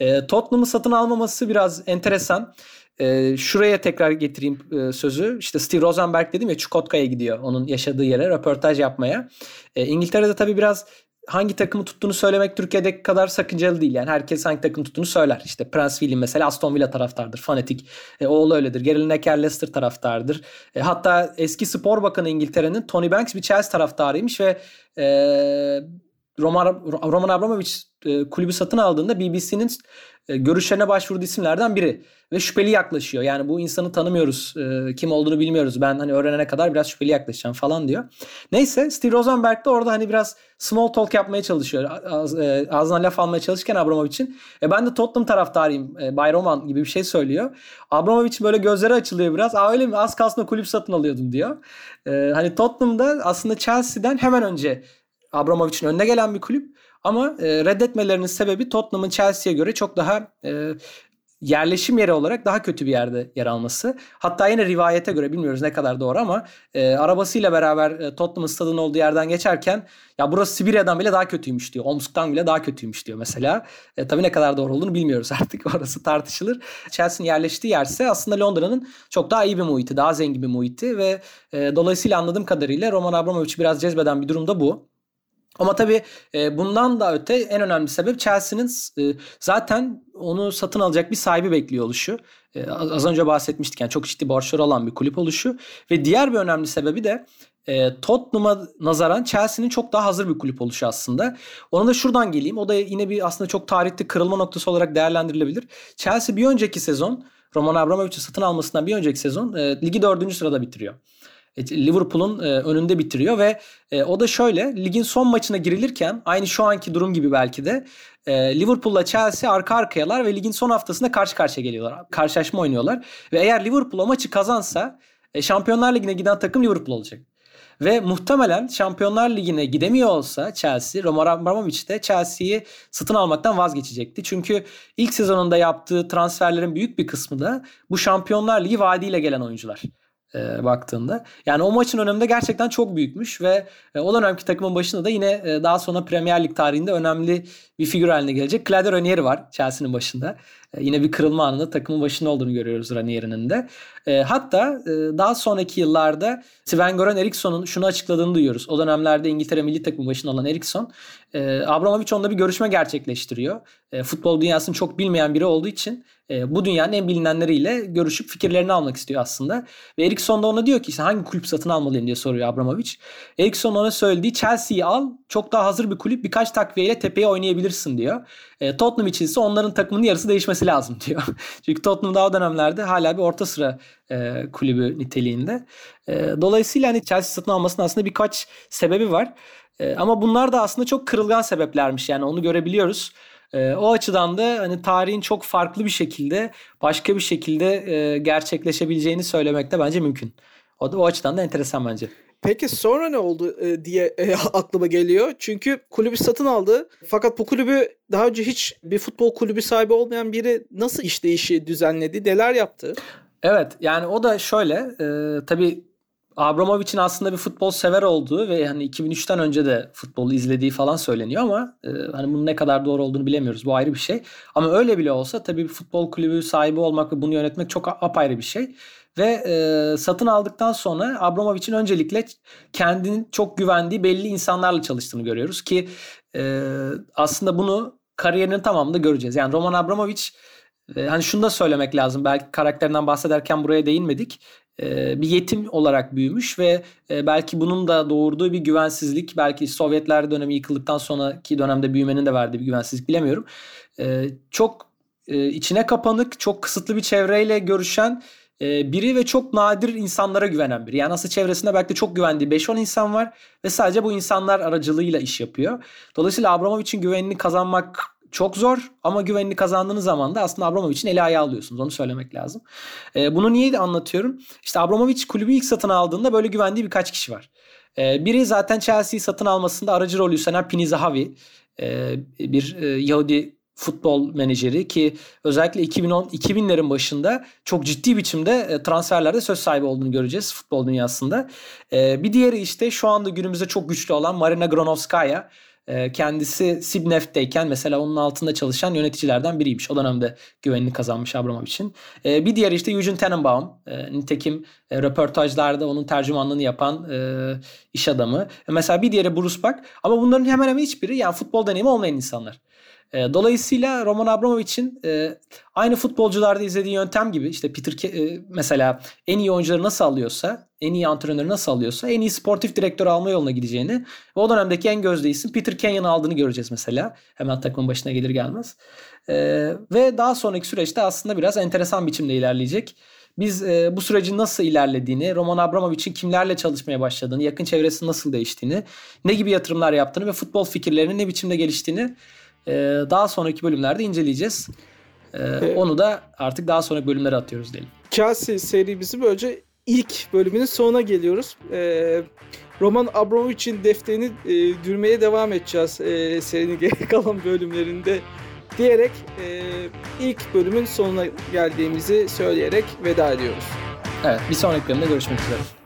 E, 0.00 0.26
Tottenham'ı 0.26 0.66
satın 0.66 0.92
almaması 0.92 1.48
biraz 1.48 1.82
enteresan. 1.86 2.54
E, 2.98 3.36
şuraya 3.36 3.80
tekrar 3.80 4.10
getireyim 4.10 4.58
e, 4.72 4.92
sözü. 4.92 5.38
İşte 5.38 5.58
Steve 5.58 5.82
Rosenberg 5.82 6.32
dedim 6.32 6.48
ya 6.48 6.56
Çukotka'ya 6.56 7.04
gidiyor 7.04 7.38
onun 7.38 7.66
yaşadığı 7.66 8.04
yere 8.04 8.28
röportaj 8.28 8.80
yapmaya. 8.80 9.28
E, 9.76 9.86
İngiltere'de 9.86 10.34
tabii 10.34 10.56
biraz 10.56 10.86
hangi 11.26 11.56
takımı 11.56 11.84
tuttuğunu 11.84 12.14
söylemek 12.14 12.56
Türkiye'deki 12.56 13.02
kadar 13.02 13.26
sakıncalı 13.26 13.80
değil. 13.80 13.94
Yani 13.94 14.10
herkes 14.10 14.46
hangi 14.46 14.60
takım 14.60 14.84
tuttuğunu 14.84 15.06
söyler. 15.06 15.42
İşte 15.44 15.70
Prince 15.70 15.94
William 15.94 16.20
mesela 16.20 16.46
Aston 16.46 16.74
Villa 16.74 16.90
taraftardır. 16.90 17.38
Fanatik. 17.38 17.88
E, 18.20 18.26
oğlu 18.26 18.54
öyledir. 18.54 18.84
Gary 18.84 19.00
Lineker 19.00 19.38
Leicester 19.38 19.72
taraftardır. 19.72 20.40
E, 20.74 20.80
hatta 20.80 21.34
eski 21.36 21.66
spor 21.66 22.02
bakanı 22.02 22.28
İngiltere'nin 22.28 22.82
Tony 22.82 23.10
Banks 23.10 23.34
bir 23.34 23.42
Chelsea 23.42 23.70
taraftarıymış 23.70 24.40
ve 24.40 24.58
e, 24.98 25.04
Roman, 26.40 26.82
Roman 27.12 27.28
Abramovich 27.28 27.70
e, 28.04 28.30
kulübü 28.30 28.52
satın 28.52 28.78
aldığında 28.78 29.20
BBC'nin 29.20 29.70
e, 30.28 30.36
görüşlerine 30.36 30.88
başvurduğu 30.88 31.24
isimlerden 31.24 31.76
biri 31.76 32.04
ve 32.32 32.40
şüpheli 32.40 32.70
yaklaşıyor. 32.70 33.24
Yani 33.24 33.48
bu 33.48 33.60
insanı 33.60 33.92
tanımıyoruz, 33.92 34.54
e, 34.56 34.94
kim 34.94 35.12
olduğunu 35.12 35.38
bilmiyoruz. 35.40 35.80
Ben 35.80 35.98
hani 35.98 36.12
öğrenene 36.12 36.46
kadar 36.46 36.74
biraz 36.74 36.86
şüpheli 36.86 37.10
yaklaşacağım 37.10 37.54
falan 37.54 37.88
diyor. 37.88 38.04
Neyse 38.52 38.90
Steve 38.90 39.12
Rosenberg 39.12 39.64
de 39.64 39.70
orada 39.70 39.90
hani 39.90 40.08
biraz 40.08 40.36
small 40.58 40.88
talk 40.88 41.14
yapmaya 41.14 41.42
çalışıyor. 41.42 41.90
Ağzına 42.70 43.02
laf 43.02 43.18
almaya 43.18 43.40
çalışırken 43.40 43.74
Abramovich'in. 43.74 44.36
E, 44.62 44.70
ben 44.70 44.86
de 44.86 44.94
Tottenham 44.94 45.26
taraftarıyım. 45.26 45.94
Bay 46.16 46.32
Roman 46.32 46.66
gibi 46.66 46.80
bir 46.80 46.88
şey 46.88 47.04
söylüyor. 47.04 47.56
Abramovich 47.90 48.42
böyle 48.42 48.56
gözleri 48.56 48.94
açılıyor 48.94 49.34
biraz. 49.34 49.54
Aa 49.54 49.70
öyle 49.70 49.86
mi? 49.86 49.96
Az 49.96 50.14
kalsın 50.14 50.46
kulüp 50.46 50.66
satın 50.66 50.92
alıyordum 50.92 51.32
diyor. 51.32 51.64
Hani 52.06 52.54
Tottenham'da 52.54 53.20
aslında 53.24 53.58
Chelsea'den 53.58 54.18
hemen 54.18 54.42
önce 54.42 54.82
Abramovich'in 55.34 55.86
önüne 55.86 56.06
gelen 56.06 56.34
bir 56.34 56.40
kulüp. 56.40 56.76
Ama 57.04 57.34
e, 57.38 57.64
reddetmelerinin 57.64 58.26
sebebi 58.26 58.68
Tottenham'ın 58.68 59.08
Chelsea'ye 59.08 59.56
göre 59.56 59.74
çok 59.74 59.96
daha 59.96 60.28
e, 60.44 60.74
yerleşim 61.44 61.98
yeri 61.98 62.12
olarak 62.12 62.44
daha 62.44 62.62
kötü 62.62 62.86
bir 62.86 62.90
yerde 62.90 63.32
yer 63.36 63.46
alması. 63.46 63.96
Hatta 64.18 64.48
yine 64.48 64.66
rivayete 64.66 65.12
göre 65.12 65.32
bilmiyoruz 65.32 65.62
ne 65.62 65.72
kadar 65.72 66.00
doğru 66.00 66.18
ama 66.18 66.46
e, 66.74 66.94
arabasıyla 66.94 67.52
beraber 67.52 67.90
e, 67.90 68.14
Tottenham 68.14 68.48
stadının 68.48 68.78
olduğu 68.78 68.98
yerden 68.98 69.28
geçerken 69.28 69.86
ya 70.18 70.32
burası 70.32 70.54
Sibirya'dan 70.54 70.98
bile 70.98 71.12
daha 71.12 71.28
kötüymüş 71.28 71.74
diyor. 71.74 71.84
Omsk'tan 71.84 72.32
bile 72.32 72.46
daha 72.46 72.62
kötüymüş 72.62 73.06
diyor 73.06 73.18
mesela. 73.18 73.66
E, 73.96 74.08
tabii 74.08 74.22
ne 74.22 74.32
kadar 74.32 74.56
doğru 74.56 74.74
olduğunu 74.74 74.94
bilmiyoruz 74.94 75.32
artık. 75.40 75.74
Orası 75.74 76.02
tartışılır. 76.02 76.60
Chelsea'nin 76.90 77.26
yerleştiği 77.26 77.70
yerse 77.70 78.10
aslında 78.10 78.44
Londra'nın 78.44 78.88
çok 79.10 79.30
daha 79.30 79.44
iyi 79.44 79.58
bir 79.58 79.62
muhiti, 79.62 79.96
daha 79.96 80.14
zengin 80.14 80.42
bir 80.42 80.48
muhiti 80.48 80.98
ve 80.98 81.22
e, 81.52 81.76
dolayısıyla 81.76 82.18
anladığım 82.18 82.44
kadarıyla 82.44 82.92
Roman 82.92 83.12
Abramovich 83.12 83.58
biraz 83.58 83.80
cezbeden 83.80 84.22
bir 84.22 84.28
durumda 84.28 84.60
bu. 84.60 84.93
Ama 85.58 85.74
tabii 85.74 86.02
e, 86.34 86.58
bundan 86.58 87.00
da 87.00 87.14
öte 87.14 87.34
en 87.34 87.60
önemli 87.60 87.88
sebep 87.88 88.20
Chelsea'nin 88.20 88.70
e, 88.98 89.16
zaten 89.40 90.04
onu 90.14 90.52
satın 90.52 90.80
alacak 90.80 91.10
bir 91.10 91.16
sahibi 91.16 91.50
bekliyor 91.50 91.84
oluşu. 91.84 92.18
E, 92.54 92.66
az 92.70 93.06
önce 93.06 93.26
bahsetmiştik 93.26 93.80
yani 93.80 93.90
çok 93.90 94.04
ciddi 94.04 94.28
borçları 94.28 94.62
olan 94.62 94.86
bir 94.86 94.94
kulüp 94.94 95.18
oluşu. 95.18 95.56
Ve 95.90 96.04
diğer 96.04 96.32
bir 96.32 96.38
önemli 96.38 96.66
sebebi 96.66 97.04
de 97.04 97.26
Tottenham'a 98.02 98.68
nazaran 98.80 99.24
Chelsea'nin 99.24 99.68
çok 99.68 99.92
daha 99.92 100.04
hazır 100.04 100.28
bir 100.28 100.38
kulüp 100.38 100.62
oluşu 100.62 100.86
aslında. 100.86 101.36
Ona 101.72 101.86
da 101.86 101.94
şuradan 101.94 102.32
geleyim. 102.32 102.58
O 102.58 102.68
da 102.68 102.74
yine 102.74 103.08
bir 103.08 103.26
aslında 103.26 103.48
çok 103.48 103.68
tarihte 103.68 104.06
kırılma 104.06 104.36
noktası 104.36 104.70
olarak 104.70 104.94
değerlendirilebilir. 104.94 105.68
Chelsea 105.96 106.36
bir 106.36 106.46
önceki 106.46 106.80
sezon 106.80 107.24
Roman 107.56 107.74
Abramovich'i 107.74 108.20
satın 108.20 108.42
almasından 108.42 108.86
bir 108.86 108.96
önceki 108.96 109.18
sezon 109.18 109.52
ligi 109.54 110.02
dördüncü 110.02 110.34
sırada 110.34 110.62
bitiriyor. 110.62 110.94
Liverpool'un 111.58 112.38
e, 112.38 112.42
önünde 112.42 112.98
bitiriyor 112.98 113.38
ve 113.38 113.60
e, 113.90 114.04
o 114.04 114.20
da 114.20 114.26
şöyle 114.26 114.76
ligin 114.76 115.02
son 115.02 115.28
maçına 115.28 115.56
girilirken 115.56 116.22
aynı 116.24 116.46
şu 116.46 116.64
anki 116.64 116.94
durum 116.94 117.14
gibi 117.14 117.32
belki 117.32 117.64
de 117.64 117.86
e, 118.26 118.60
Liverpool'la 118.60 119.04
Chelsea 119.04 119.52
arka 119.52 119.74
arkayalar 119.74 120.24
ve 120.24 120.34
ligin 120.34 120.50
son 120.50 120.70
haftasında 120.70 121.12
karşı 121.12 121.36
karşıya 121.36 121.64
geliyorlar. 121.64 122.10
Karşılaşma 122.10 122.60
oynuyorlar 122.60 123.06
ve 123.32 123.40
eğer 123.40 123.64
Liverpool 123.64 124.02
o 124.02 124.06
maçı 124.06 124.30
kazansa 124.30 124.98
Şampiyonlar 125.40 125.94
Ligi'ne 125.94 126.12
giden 126.12 126.38
takım 126.38 126.62
Liverpool 126.62 126.96
olacak. 126.96 127.20
Ve 127.80 128.00
muhtemelen 128.00 128.66
Şampiyonlar 128.66 129.30
Ligi'ne 129.30 129.64
gidemiyor 129.64 130.08
olsa 130.08 130.54
Chelsea, 130.54 131.02
Roman 131.02 131.26
Abramovich 131.26 131.88
de 131.88 132.00
Chelsea'yi 132.00 132.64
satın 132.90 133.14
almaktan 133.14 133.58
vazgeçecekti. 133.58 134.22
Çünkü 134.22 134.64
ilk 134.96 135.14
sezonunda 135.14 135.56
yaptığı 135.56 136.08
transferlerin 136.08 136.74
büyük 136.74 136.98
bir 136.98 137.06
kısmı 137.06 137.38
da 137.38 137.64
bu 137.90 137.98
Şampiyonlar 137.98 138.64
Ligi 138.64 138.80
vaadiyle 138.80 139.20
gelen 139.20 139.40
oyuncular 139.40 139.82
e, 140.34 140.64
baktığında. 140.64 141.24
Yani 141.46 141.62
o 141.62 141.72
maçın 141.72 141.98
öneminde 141.98 142.26
gerçekten 142.26 142.68
çok 142.68 142.96
büyükmüş 142.96 143.40
ve 143.40 143.66
e, 143.94 144.00
o 144.00 144.14
dönemki 144.14 144.44
takımın 144.44 144.74
başında 144.74 145.04
da 145.04 145.08
yine 145.08 145.42
e, 145.44 145.62
daha 145.62 145.78
sonra 145.78 146.04
Premier 146.04 146.44
Lig 146.44 146.56
tarihinde 146.56 146.92
önemli 146.92 147.44
bir 147.78 147.86
figür 147.86 148.08
haline 148.08 148.32
gelecek. 148.32 148.66
Claudio 148.66 148.92
Ranieri 148.92 149.24
var 149.24 149.50
Chelsea'nin 149.50 149.92
başında. 149.92 150.36
E, 150.74 150.84
yine 150.84 151.02
bir 151.02 151.10
kırılma 151.10 151.46
anında 151.46 151.70
takımın 151.70 152.00
başında 152.00 152.30
olduğunu 152.30 152.52
görüyoruz 152.52 152.90
Ranieri'nin 152.90 153.50
de. 153.50 153.68
E, 154.06 154.22
hatta 154.22 154.82
e, 154.86 154.90
daha 155.18 155.34
sonraki 155.34 155.80
yıllarda 155.80 156.42
Sven 156.64 156.96
Göran 156.96 157.16
Eriksson'un 157.16 157.64
şunu 157.64 157.86
açıkladığını 157.86 158.34
duyuyoruz. 158.34 158.68
O 158.68 158.78
dönemlerde 158.78 159.28
İngiltere 159.28 159.62
milli 159.62 159.82
takımı 159.82 160.06
başında 160.06 160.32
olan 160.32 160.46
Eriksson 160.46 160.92
E, 161.34 161.62
Abramovich 161.66 162.12
onunla 162.12 162.30
bir 162.30 162.36
görüşme 162.36 162.68
gerçekleştiriyor. 162.68 163.60
E, 163.92 164.02
futbol 164.02 164.40
dünyasını 164.40 164.74
çok 164.74 164.98
bilmeyen 164.98 165.34
biri 165.34 165.44
olduğu 165.44 165.68
için 165.68 166.04
e, 166.30 166.54
bu 166.54 166.64
dünyanın 166.64 166.92
en 166.92 167.08
bilinenleriyle 167.08 167.80
görüşüp 167.80 168.28
fikirlerini 168.28 168.72
almak 168.72 168.96
istiyor 168.96 169.22
aslında. 169.22 169.66
Ve 169.98 170.06
Eriksson 170.06 170.42
da 170.42 170.46
ona 170.46 170.66
diyor 170.66 170.82
ki 170.82 170.90
işte 170.90 171.02
hangi 171.02 171.24
kulüp 171.24 171.46
satın 171.46 171.70
almalıyım 171.70 172.06
diye 172.06 172.16
soruyor 172.16 172.48
Abramovich. 172.48 172.90
Eriksson 173.38 173.74
ona 173.74 173.90
söylediği 173.90 174.32
Chelsea'yi 174.32 174.84
al 174.84 175.10
çok 175.28 175.52
daha 175.52 175.64
hazır 175.64 175.90
bir 175.90 175.98
kulüp 175.98 176.24
birkaç 176.24 176.50
takviyeyle 176.50 176.98
tepeye 176.98 177.26
oynayabilirsin 177.26 177.98
diyor. 177.98 178.26
E, 178.60 178.76
Tottenham 178.76 179.06
için 179.06 179.24
ise 179.24 179.40
onların 179.40 179.74
takımının 179.74 180.04
yarısı 180.06 180.28
değişmesi 180.28 180.66
lazım 180.66 180.98
diyor. 181.06 181.22
Çünkü 181.62 181.82
Tottenham 181.82 182.14
daha 182.14 182.26
o 182.26 182.32
dönemlerde 182.32 182.82
hala 182.82 183.16
bir 183.16 183.22
orta 183.22 183.46
sıra 183.46 183.78
e, 184.10 184.44
kulübü 184.52 184.98
niteliğinde. 184.98 185.66
E, 186.08 186.14
dolayısıyla 186.40 186.88
hani 186.88 187.04
Chelsea 187.04 187.34
satın 187.34 187.50
almasının 187.50 187.86
aslında 187.86 188.04
birkaç 188.04 188.48
sebebi 188.70 189.10
var. 189.12 189.34
E, 189.78 189.94
ama 189.96 190.22
bunlar 190.22 190.52
da 190.52 190.62
aslında 190.62 190.86
çok 190.86 191.06
kırılgan 191.06 191.42
sebeplermiş 191.42 192.08
yani 192.08 192.24
onu 192.24 192.42
görebiliyoruz. 192.42 193.12
E, 193.54 193.74
o 193.74 193.92
açıdan 193.92 194.38
da 194.38 194.56
hani 194.58 194.82
tarihin 194.82 195.20
çok 195.20 195.42
farklı 195.42 195.84
bir 195.84 195.90
şekilde 195.90 196.50
başka 196.82 197.14
bir 197.14 197.20
şekilde 197.20 197.92
e, 197.92 198.18
gerçekleşebileceğini 198.18 199.24
söylemek 199.24 199.70
de 199.70 199.78
bence 199.78 200.00
mümkün. 200.00 200.34
O 200.78 200.92
da 200.92 200.98
o 200.98 201.06
açıdan 201.06 201.36
da 201.36 201.42
enteresan 201.42 201.86
bence. 201.86 202.08
Peki 202.42 202.68
sonra 202.68 203.08
ne 203.08 203.18
oldu 203.18 203.60
e, 203.60 203.84
diye 203.84 204.14
e, 204.18 204.34
aklıma 204.52 204.86
geliyor. 204.86 205.32
Çünkü 205.38 205.80
kulübü 205.90 206.16
satın 206.16 206.46
aldı. 206.46 206.88
Fakat 207.06 207.38
bu 207.38 207.46
kulübü 207.46 207.88
daha 208.12 208.26
önce 208.26 208.44
hiç 208.44 208.76
bir 208.82 208.98
futbol 208.98 209.34
kulübü 209.34 209.62
sahibi 209.62 209.92
olmayan 209.92 210.32
biri 210.32 210.66
nasıl 210.70 211.02
işleyişi 211.02 211.66
düzenledi? 211.66 212.24
Neler 212.24 212.54
yaptı? 212.54 212.94
Evet 213.42 213.72
yani 213.80 214.06
o 214.06 214.22
da 214.22 214.38
şöyle 214.38 214.74
e, 214.74 215.06
tabii 215.46 215.84
Abramovich'in 216.36 216.98
aslında 216.98 217.32
bir 217.32 217.36
futbol 217.36 217.70
sever 217.70 218.02
olduğu 218.02 218.48
ve 218.48 218.66
hani 218.66 218.90
2003'ten 218.90 219.38
önce 219.38 219.66
de 219.66 219.90
futbolu 219.94 220.34
izlediği 220.34 220.70
falan 220.70 220.96
söyleniyor 220.96 221.42
ama 221.42 221.76
e, 221.84 221.88
hani 222.12 222.32
bunun 222.32 222.46
ne 222.46 222.56
kadar 222.56 222.84
doğru 222.84 223.02
olduğunu 223.04 223.26
bilemiyoruz. 223.26 223.64
Bu 223.64 223.74
ayrı 223.74 223.94
bir 223.94 223.98
şey. 223.98 224.22
Ama 224.54 224.70
öyle 224.70 224.98
bile 224.98 225.12
olsa 225.12 225.42
tabii 225.42 225.62
bir 225.62 225.68
futbol 225.68 226.10
kulübü 226.10 226.42
sahibi 226.42 226.80
olmak 226.80 227.12
ve 227.12 227.22
bunu 227.22 227.34
yönetmek 227.34 227.70
çok 227.70 227.88
apayrı 227.88 228.38
bir 228.38 228.42
şey. 228.42 228.76
Ve 229.18 229.42
e, 229.46 229.96
satın 229.96 230.26
aldıktan 230.26 230.72
sonra 230.72 231.16
Abramovich'in 231.20 231.72
öncelikle 231.72 232.24
kendinin 232.72 233.28
çok 233.32 233.58
güvendiği 233.58 234.02
belli 234.02 234.28
insanlarla 234.28 234.82
çalıştığını 234.82 235.22
görüyoruz 235.22 235.62
ki 235.62 235.88
e, 236.36 236.62
aslında 237.14 237.58
bunu 237.58 237.98
kariyerinin 238.16 238.60
tamamında 238.60 238.98
göreceğiz. 238.98 239.36
Yani 239.36 239.52
Roman 239.52 239.72
Abramovich 239.72 240.22
hani 240.94 241.22
şunu 241.22 241.42
da 241.42 241.50
söylemek 241.50 241.96
lazım. 241.96 242.24
Belki 242.24 242.44
karakterinden 242.52 243.06
bahsederken 243.06 243.64
buraya 243.64 243.86
değinmedik. 243.86 244.40
E, 244.82 245.20
bir 245.20 245.28
yetim 245.28 245.66
olarak 245.70 246.16
büyümüş 246.16 246.58
ve 246.58 246.82
e, 247.10 247.26
belki 247.26 247.60
bunun 247.60 247.88
da 247.88 248.10
doğurduğu 248.10 248.52
bir 248.52 248.58
güvensizlik, 248.58 249.36
belki 249.36 249.66
Sovyetler 249.66 250.30
dönemi 250.30 250.54
yıkıldıktan 250.54 250.98
sonraki 250.98 251.58
dönemde 251.58 251.94
büyümenin 251.94 252.26
de 252.26 252.34
verdiği 252.34 252.60
bir 252.60 252.64
güvensizlik 252.64 253.08
bilemiyorum. 253.08 253.44
E, 253.98 254.28
çok 254.50 254.86
e, 255.28 255.46
içine 255.46 255.86
kapanık, 255.86 256.40
çok 256.40 256.62
kısıtlı 256.62 256.96
bir 256.96 257.00
çevreyle 257.00 257.58
görüşen 257.58 258.22
e, 258.60 258.92
biri 258.92 259.16
ve 259.16 259.26
çok 259.26 259.54
nadir 259.54 259.94
insanlara 259.94 260.46
güvenen 260.46 260.86
biri. 260.86 260.96
Yani 260.96 261.12
aslında 261.12 261.30
çevresinde 261.30 261.74
belki 261.74 261.88
de 261.88 261.94
çok 261.94 262.16
güvendiği 262.16 262.50
5-10 262.50 262.78
insan 262.78 263.14
var 263.14 263.38
ve 263.64 263.70
sadece 263.70 264.04
bu 264.04 264.12
insanlar 264.12 264.60
aracılığıyla 264.60 265.18
iş 265.18 265.40
yapıyor. 265.40 265.84
Dolayısıyla 266.16 266.52
Abramovich'in 266.52 267.00
güvenini 267.00 267.36
kazanmak 267.36 268.13
çok 268.34 268.56
zor 268.56 268.78
ama 269.02 269.22
güvenini 269.22 269.56
kazandığınız 269.56 270.04
zaman 270.04 270.34
da 270.34 270.42
aslında 270.42 270.66
Abramovich'in 270.66 271.08
eli 271.08 271.22
ayağı 271.22 271.42
alıyorsunuz. 271.42 271.80
Onu 271.80 271.90
söylemek 271.90 272.34
lazım. 272.34 272.62
E, 273.16 273.34
bunu 273.34 273.52
niye 273.52 273.78
anlatıyorum? 273.78 274.38
İşte 274.62 274.80
Abramovich 274.80 275.24
kulübü 275.28 275.52
ilk 275.52 275.64
satın 275.64 275.88
aldığında 275.88 276.32
böyle 276.32 276.48
güvendiği 276.48 276.84
birkaç 276.84 277.10
kişi 277.12 277.32
var. 277.32 277.50
E, 277.98 278.24
biri 278.24 278.46
zaten 278.46 278.78
Chelsea'yi 278.78 279.20
satın 279.20 279.46
almasında 279.46 279.92
aracı 279.92 280.18
rol 280.18 280.32
üstlenen 280.32 280.68
Pini 280.68 280.86
Zahavi. 280.86 281.34
E, 281.80 282.16
bir 282.38 282.76
e, 282.76 282.86
Yahudi 282.86 283.56
futbol 283.74 284.34
menajeri 284.34 284.88
ki 284.88 285.14
özellikle 285.44 285.82
2010 285.82 286.24
2000'lerin 286.24 286.90
başında 286.90 287.44
çok 287.64 287.84
ciddi 287.84 288.16
biçimde 288.16 288.66
e, 288.70 288.82
transferlerde 288.82 289.40
söz 289.40 289.58
sahibi 289.58 289.86
olduğunu 289.86 290.12
göreceğiz 290.12 290.54
futbol 290.54 290.86
dünyasında. 290.86 291.48
Bir 291.92 292.32
diğeri 292.32 292.58
işte 292.58 292.90
şu 292.90 293.08
anda 293.08 293.28
günümüzde 293.28 293.68
çok 293.68 293.88
güçlü 293.88 294.14
olan 294.14 294.34
Marina 294.34 294.66
Granovskaya. 294.66 295.50
E, 295.86 296.12
kendisi 296.12 296.82
Sibnef'teyken 296.82 297.68
mesela 297.68 297.98
onun 298.00 298.16
altında 298.16 298.54
çalışan 298.54 298.94
yöneticilerden 298.94 299.60
biriymiş. 299.60 299.90
O 299.90 299.96
dönemde 299.96 300.36
güvenini 300.62 300.92
kazanmış 300.92 301.34
Abramovich'in. 301.34 301.94
Bir 302.24 302.56
diğeri 302.56 302.74
işte 302.74 302.92
Eugene 302.92 303.16
Tenenbaum. 303.16 303.72
Nitekim 304.10 304.64
röportajlarda 304.92 305.88
onun 305.88 306.04
tercümanlığını 306.04 306.62
yapan 306.62 307.06
iş 307.92 308.08
adamı. 308.08 308.48
Mesela 308.68 309.02
bir 309.02 309.12
diğeri 309.12 309.36
Bruce 309.36 309.62
Buck. 309.62 309.74
Ama 310.02 310.20
bunların 310.20 310.44
hemen 310.44 310.68
hemen 310.68 310.82
hiçbiri 310.82 311.16
yani 311.16 311.34
futbol 311.34 311.66
deneyimi 311.66 311.88
olmayan 311.88 312.16
insanlar. 312.16 312.60
E, 313.12 313.34
dolayısıyla 313.34 314.04
Roman 314.06 314.26
Abramovich'in 314.26 315.00
e, 315.04 315.38
aynı 315.74 315.96
futbolcularda 315.96 316.62
izlediği 316.62 316.94
yöntem 316.94 317.32
gibi 317.32 317.48
işte 317.48 317.72
Peter 317.72 317.92
Ke- 317.92 318.34
e, 318.36 318.44
mesela 318.48 319.00
en 319.26 319.38
iyi 319.38 319.50
oyuncuları 319.50 319.82
nasıl 319.82 320.04
alıyorsa, 320.04 320.68
en 320.84 320.94
iyi 320.94 321.08
antrenörü 321.08 321.48
nasıl 321.48 321.72
alıyorsa 321.72 322.10
en 322.10 322.20
iyi 322.20 322.30
sportif 322.30 322.76
direktör 322.76 323.06
alma 323.06 323.30
yoluna 323.30 323.50
gideceğini 323.50 323.92
ve 324.36 324.40
o 324.40 324.50
dönemdeki 324.50 324.88
en 324.88 325.02
gözde 325.02 325.30
isim 325.30 325.52
Peter 325.52 325.78
Kenyon'u 325.78 326.08
aldığını 326.08 326.34
göreceğiz 326.34 326.70
mesela. 326.70 327.16
Hemen 327.34 327.60
takımın 327.60 327.88
başına 327.88 328.12
gelir 328.12 328.30
gelmez. 328.30 328.76
E, 329.28 329.34
ve 329.92 330.18
daha 330.18 330.34
sonraki 330.34 330.68
süreçte 330.68 331.02
aslında 331.02 331.36
biraz 331.36 331.56
enteresan 331.56 332.06
biçimde 332.06 332.34
ilerleyecek. 332.34 332.96
Biz 333.38 333.62
e, 333.62 333.96
bu 333.96 334.00
sürecin 334.00 334.38
nasıl 334.38 334.64
ilerlediğini, 334.64 335.34
Roman 335.34 335.58
Abramovich'in 335.58 336.12
kimlerle 336.12 336.56
çalışmaya 336.56 337.00
başladığını, 337.00 337.42
yakın 337.42 337.64
çevresi 337.64 338.06
nasıl 338.06 338.32
değiştiğini, 338.32 338.82
ne 339.24 339.34
gibi 339.34 339.50
yatırımlar 339.50 339.92
yaptığını 339.92 340.26
ve 340.26 340.32
futbol 340.32 340.64
fikirlerinin 340.64 341.18
ne 341.18 341.28
biçimde 341.28 341.56
geliştiğini 341.56 342.16
e, 342.66 342.72
daha 343.10 343.28
sonraki 343.28 343.62
bölümlerde 343.62 344.02
inceleyeceğiz. 344.02 344.68
E, 345.34 345.74
onu 345.76 345.98
da 345.98 346.20
artık 346.38 346.68
daha 346.68 346.82
sonraki 346.82 347.06
bölümlere 347.06 347.36
atıyoruz 347.36 347.72
diyelim. 347.72 347.90
Chelsea 348.10 348.58
serimizi 348.58 349.22
böylece 349.22 349.64
ilk 349.86 350.32
bölümünün 350.32 350.64
sonuna 350.64 351.00
geliyoruz. 351.00 351.56
E, 351.72 352.22
Roman 352.80 353.08
Abramovich'in 353.14 353.84
defterini 353.84 354.30
e, 354.44 354.84
dürmeye 354.84 355.20
devam 355.20 355.52
edeceğiz 355.52 356.00
e, 356.00 356.40
serinin 356.40 356.78
geri 356.80 357.08
kalan 357.08 357.44
bölümlerinde 357.44 358.18
diyerek 358.78 359.12
e, 359.44 359.62
ilk 360.20 360.54
bölümün 360.54 360.84
sonuna 360.84 361.26
geldiğimizi 361.52 362.28
söyleyerek 362.28 362.84
veda 363.04 363.32
ediyoruz. 363.32 363.64
Evet 364.24 364.40
bir 364.50 364.54
sonraki 364.54 364.88
bölümde 364.88 365.06
görüşmek 365.06 365.40
üzere. 365.40 365.83